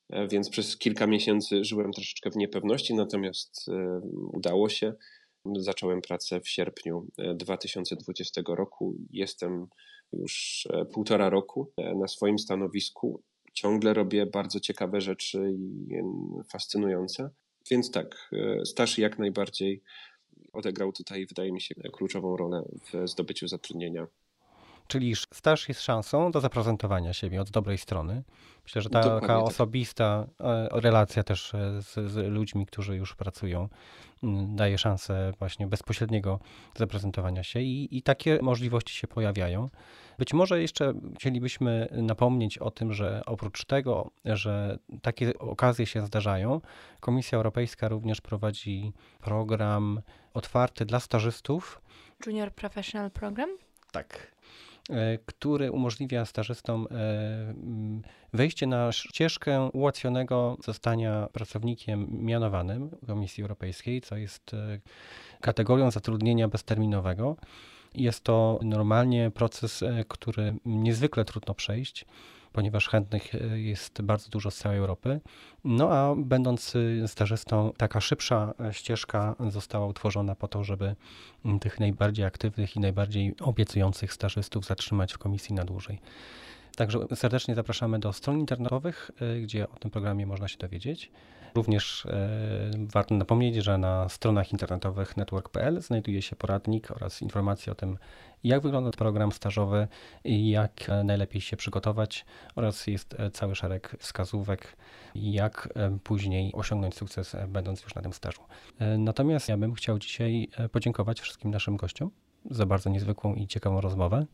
E, 0.10 0.28
więc 0.28 0.50
przez 0.50 0.78
kilka 0.78 1.08
miesięcy 1.08 1.63
żyłem 1.63 1.91
troszeczkę 1.91 2.32
w 2.32 2.36
niepewności, 2.36 2.93
natomiast 2.93 3.65
e, 3.69 4.00
udało 4.34 4.69
się. 4.69 4.93
Zacząłem 5.56 6.02
pracę 6.02 6.41
w 6.41 6.50
sierpniu 6.50 7.08
2020 7.36 8.41
e, 8.41 8.56
roku. 8.56 8.95
Jestem 9.12 9.67
już 10.13 10.67
półtora 10.93 11.30
roku 11.30 11.72
na 11.95 12.08
swoim 12.08 12.39
stanowisku. 12.39 13.24
Ciągle 13.54 13.93
robię 13.93 14.26
bardzo 14.26 14.60
ciekawe 14.60 15.02
rzeczy 15.02 15.54
i 15.58 15.88
fascynujące. 16.52 17.30
Więc 17.72 17.91
tak, 17.91 18.32
staż 18.65 18.98
jak 18.98 19.19
najbardziej 19.19 19.84
odegrał 20.54 20.91
tutaj, 20.91 21.26
wydaje 21.26 21.52
mi 21.52 21.62
się, 21.62 21.76
kluczową 21.76 22.38
rolę 22.38 22.63
w 22.93 23.08
zdobyciu 23.10 23.48
zatrudnienia 23.48 24.08
Czyli 24.89 25.15
staż 25.15 25.69
jest 25.69 25.82
szansą 25.82 26.32
do 26.32 26.41
zaprezentowania 26.41 27.13
siebie 27.13 27.41
od 27.41 27.49
dobrej 27.49 27.78
strony. 27.78 28.23
Myślę, 28.63 28.82
że 28.82 28.89
taka 28.89 29.10
Dokładnie 29.10 29.28
tak. 29.28 29.44
osobista 29.44 30.27
e, 30.40 30.69
relacja 30.71 31.23
też 31.23 31.54
e, 31.54 31.81
z, 31.81 32.12
z 32.12 32.33
ludźmi, 32.33 32.65
którzy 32.65 32.96
już 32.96 33.15
pracują, 33.15 33.69
daje 34.48 34.77
szansę 34.77 35.33
właśnie 35.40 35.67
bezpośredniego 35.67 36.40
zaprezentowania 36.75 37.44
się 37.44 37.60
i, 37.62 37.98
i 37.98 38.02
takie 38.02 38.40
możliwości 38.42 38.96
się 38.96 39.08
pojawiają. 39.08 39.69
Być 40.17 40.33
może 40.33 40.62
jeszcze 40.62 40.94
chcielibyśmy 41.15 41.87
napomnieć 41.92 42.58
o 42.58 42.71
tym, 42.71 42.94
że 42.94 43.21
oprócz 43.25 43.65
tego, 43.65 44.12
że 44.25 44.79
takie 45.02 45.40
okazje 45.40 45.85
się 45.85 46.06
zdarzają, 46.06 46.62
Komisja 47.00 47.35
Europejska 47.35 47.87
również 47.87 48.21
prowadzi 48.21 48.94
program 49.21 50.02
otwarty 50.33 50.85
dla 50.85 51.00
stażystów, 51.00 51.81
Junior 52.25 52.54
Professional 52.54 53.12
Program? 53.12 53.50
tak. 53.92 54.31
E, 54.90 55.17
Który 55.25 55.71
umożliwia 55.71 56.25
stażystom 56.25 56.87
e, 56.92 57.54
wejście 58.33 58.67
na 58.67 58.92
ścieżkę 58.92 59.69
ułatwionego 59.73 60.58
zostania 60.63 61.27
pracownikiem 61.33 62.08
mianowanym 62.12 62.90
Komisji 63.08 63.42
Europejskiej, 63.42 64.02
co 64.02 64.17
jest 64.17 64.54
e, 64.54 64.79
kategorią 65.42 65.92
zatrudnienia 65.92 66.48
bezterminowego. 66.48 67.35
Jest 67.96 68.23
to 68.23 68.60
normalnie 68.63 69.31
proces, 69.31 69.83
który 70.08 70.56
niezwykle 70.65 71.25
trudno 71.25 71.54
przejść, 71.54 72.06
ponieważ 72.54 72.89
chętnych 72.89 73.35
e, 73.35 73.60
jest 73.60 74.02
bardzo 74.02 74.29
dużo 74.29 74.52
z 74.52 74.58
całej 74.58 74.77
Europy. 74.77 75.19
No 75.63 75.91
a 75.91 76.15
będąc 76.15 76.75
y, 76.75 77.04
stażystą, 77.08 77.73
taka 77.77 78.02
szybsza 78.02 78.54
e, 78.60 78.73
ścieżka 78.73 79.35
została 79.50 79.87
utworzona 79.87 80.35
po 80.35 80.47
to, 80.47 80.63
żeby 80.63 80.95
m, 81.45 81.60
tych 81.60 81.79
najbardziej 81.79 82.25
aktywnych 82.25 82.75
i 82.75 82.79
najbardziej 82.79 83.35
obiecujących 83.41 84.13
stażystów 84.13 84.65
zatrzymać 84.65 85.13
w 85.13 85.17
komisji 85.17 85.56
na 85.56 85.65
dłużej. 85.65 86.00
Także 86.75 87.00
serdecznie 87.15 87.56
zapraszamy 87.56 88.00
do 88.00 88.13
stron 88.13 88.39
internetowych, 88.39 89.12
y, 89.21 89.41
gdzie 89.41 89.69
o 89.69 89.75
tym 89.75 89.91
programie 89.91 90.25
można 90.25 90.47
się 90.47 90.58
dowiedzieć. 90.58 91.12
Również 91.56 92.06
e, 92.06 92.10
warto 92.93 93.15
napomnieć, 93.15 93.56
że 93.56 93.77
na 93.77 94.10
stronach 94.10 94.52
internetowych 94.52 95.17
network.pl 95.17 95.81
znajduje 95.81 96.21
się 96.21 96.35
poradnik 96.35 96.91
oraz 96.91 97.21
informacje 97.21 97.71
o 97.71 97.75
tym, 97.75 97.97
jak 98.43 98.62
wygląda 98.62 98.91
program 98.91 99.31
stażowy 99.31 99.87
jak 100.25 100.87
najlepiej 101.04 101.41
się 101.41 101.58
przygotować 101.58 102.25
oraz 102.56 102.87
jest 102.87 103.19
e, 103.19 103.31
cały 103.31 103.56
szereg 103.56 103.95
wskazówek, 104.00 104.77
jak 105.15 105.69
e, 105.75 105.97
później 106.04 106.54
osiągnąć 106.54 106.95
sukces, 106.95 107.35
będąc 107.47 107.83
już 107.83 107.95
na 107.95 108.02
tym 108.02 108.13
stażu. 108.13 108.41
Natomiast 108.97 109.50
ja 109.50 109.58
bym 109.58 109.73
chciał 109.73 110.00
dzisiaj 110.00 110.50
podziękować 110.71 111.21
wszystkim 111.21 111.52
naszym 111.52 111.77
gościom 111.77 112.12
za 112.52 112.65
bardzo 112.65 112.89
niezwykłą 112.89 113.35
i 113.35 113.47
ciekawą 113.47 113.81
rozmowę 113.81 114.25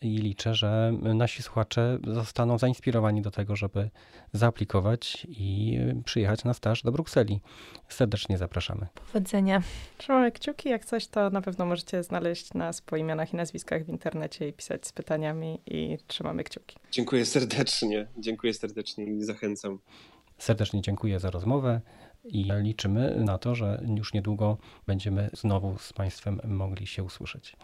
i 0.00 0.08
liczę, 0.08 0.54
że 0.54 0.92
nasi 1.02 1.42
słuchacze 1.42 1.98
zostaną 2.06 2.58
zainspirowani 2.58 3.22
do 3.22 3.30
tego, 3.30 3.56
żeby 3.56 3.90
zaaplikować 4.32 5.26
i 5.28 5.78
przyjechać 6.04 6.44
na 6.44 6.54
staż 6.54 6.82
do 6.82 6.92
Brukseli. 6.92 7.40
Serdecznie 7.88 8.38
zapraszamy. 8.38 8.86
Powodzenia. 8.94 9.62
Trzymamy 9.98 10.32
kciuki, 10.32 10.68
jak 10.68 10.84
coś, 10.84 11.06
to 11.06 11.30
na 11.30 11.42
pewno 11.42 11.66
możecie 11.66 12.02
znaleźć 12.02 12.54
nas 12.54 12.80
po 12.80 12.96
imionach 12.96 13.32
i 13.32 13.36
nazwiskach 13.36 13.84
w 13.84 13.88
internecie 13.88 14.48
i 14.48 14.52
pisać 14.52 14.86
z 14.86 14.92
pytaniami 14.92 15.60
i 15.66 15.98
trzymamy 16.06 16.44
kciuki. 16.44 16.76
Dziękuję 16.90 17.26
serdecznie, 17.26 18.06
dziękuję 18.18 18.54
serdecznie 18.54 19.04
i 19.04 19.22
zachęcam. 19.22 19.78
Serdecznie 20.38 20.82
dziękuję 20.82 21.20
za 21.20 21.30
rozmowę 21.30 21.80
i 22.24 22.44
liczymy 22.60 23.16
na 23.18 23.38
to, 23.38 23.54
że 23.54 23.82
już 23.96 24.14
niedługo 24.14 24.58
będziemy 24.86 25.30
znowu 25.32 25.78
z 25.78 25.92
Państwem 25.92 26.40
mogli 26.44 26.86
się 26.86 27.02
usłyszeć. 27.02 27.56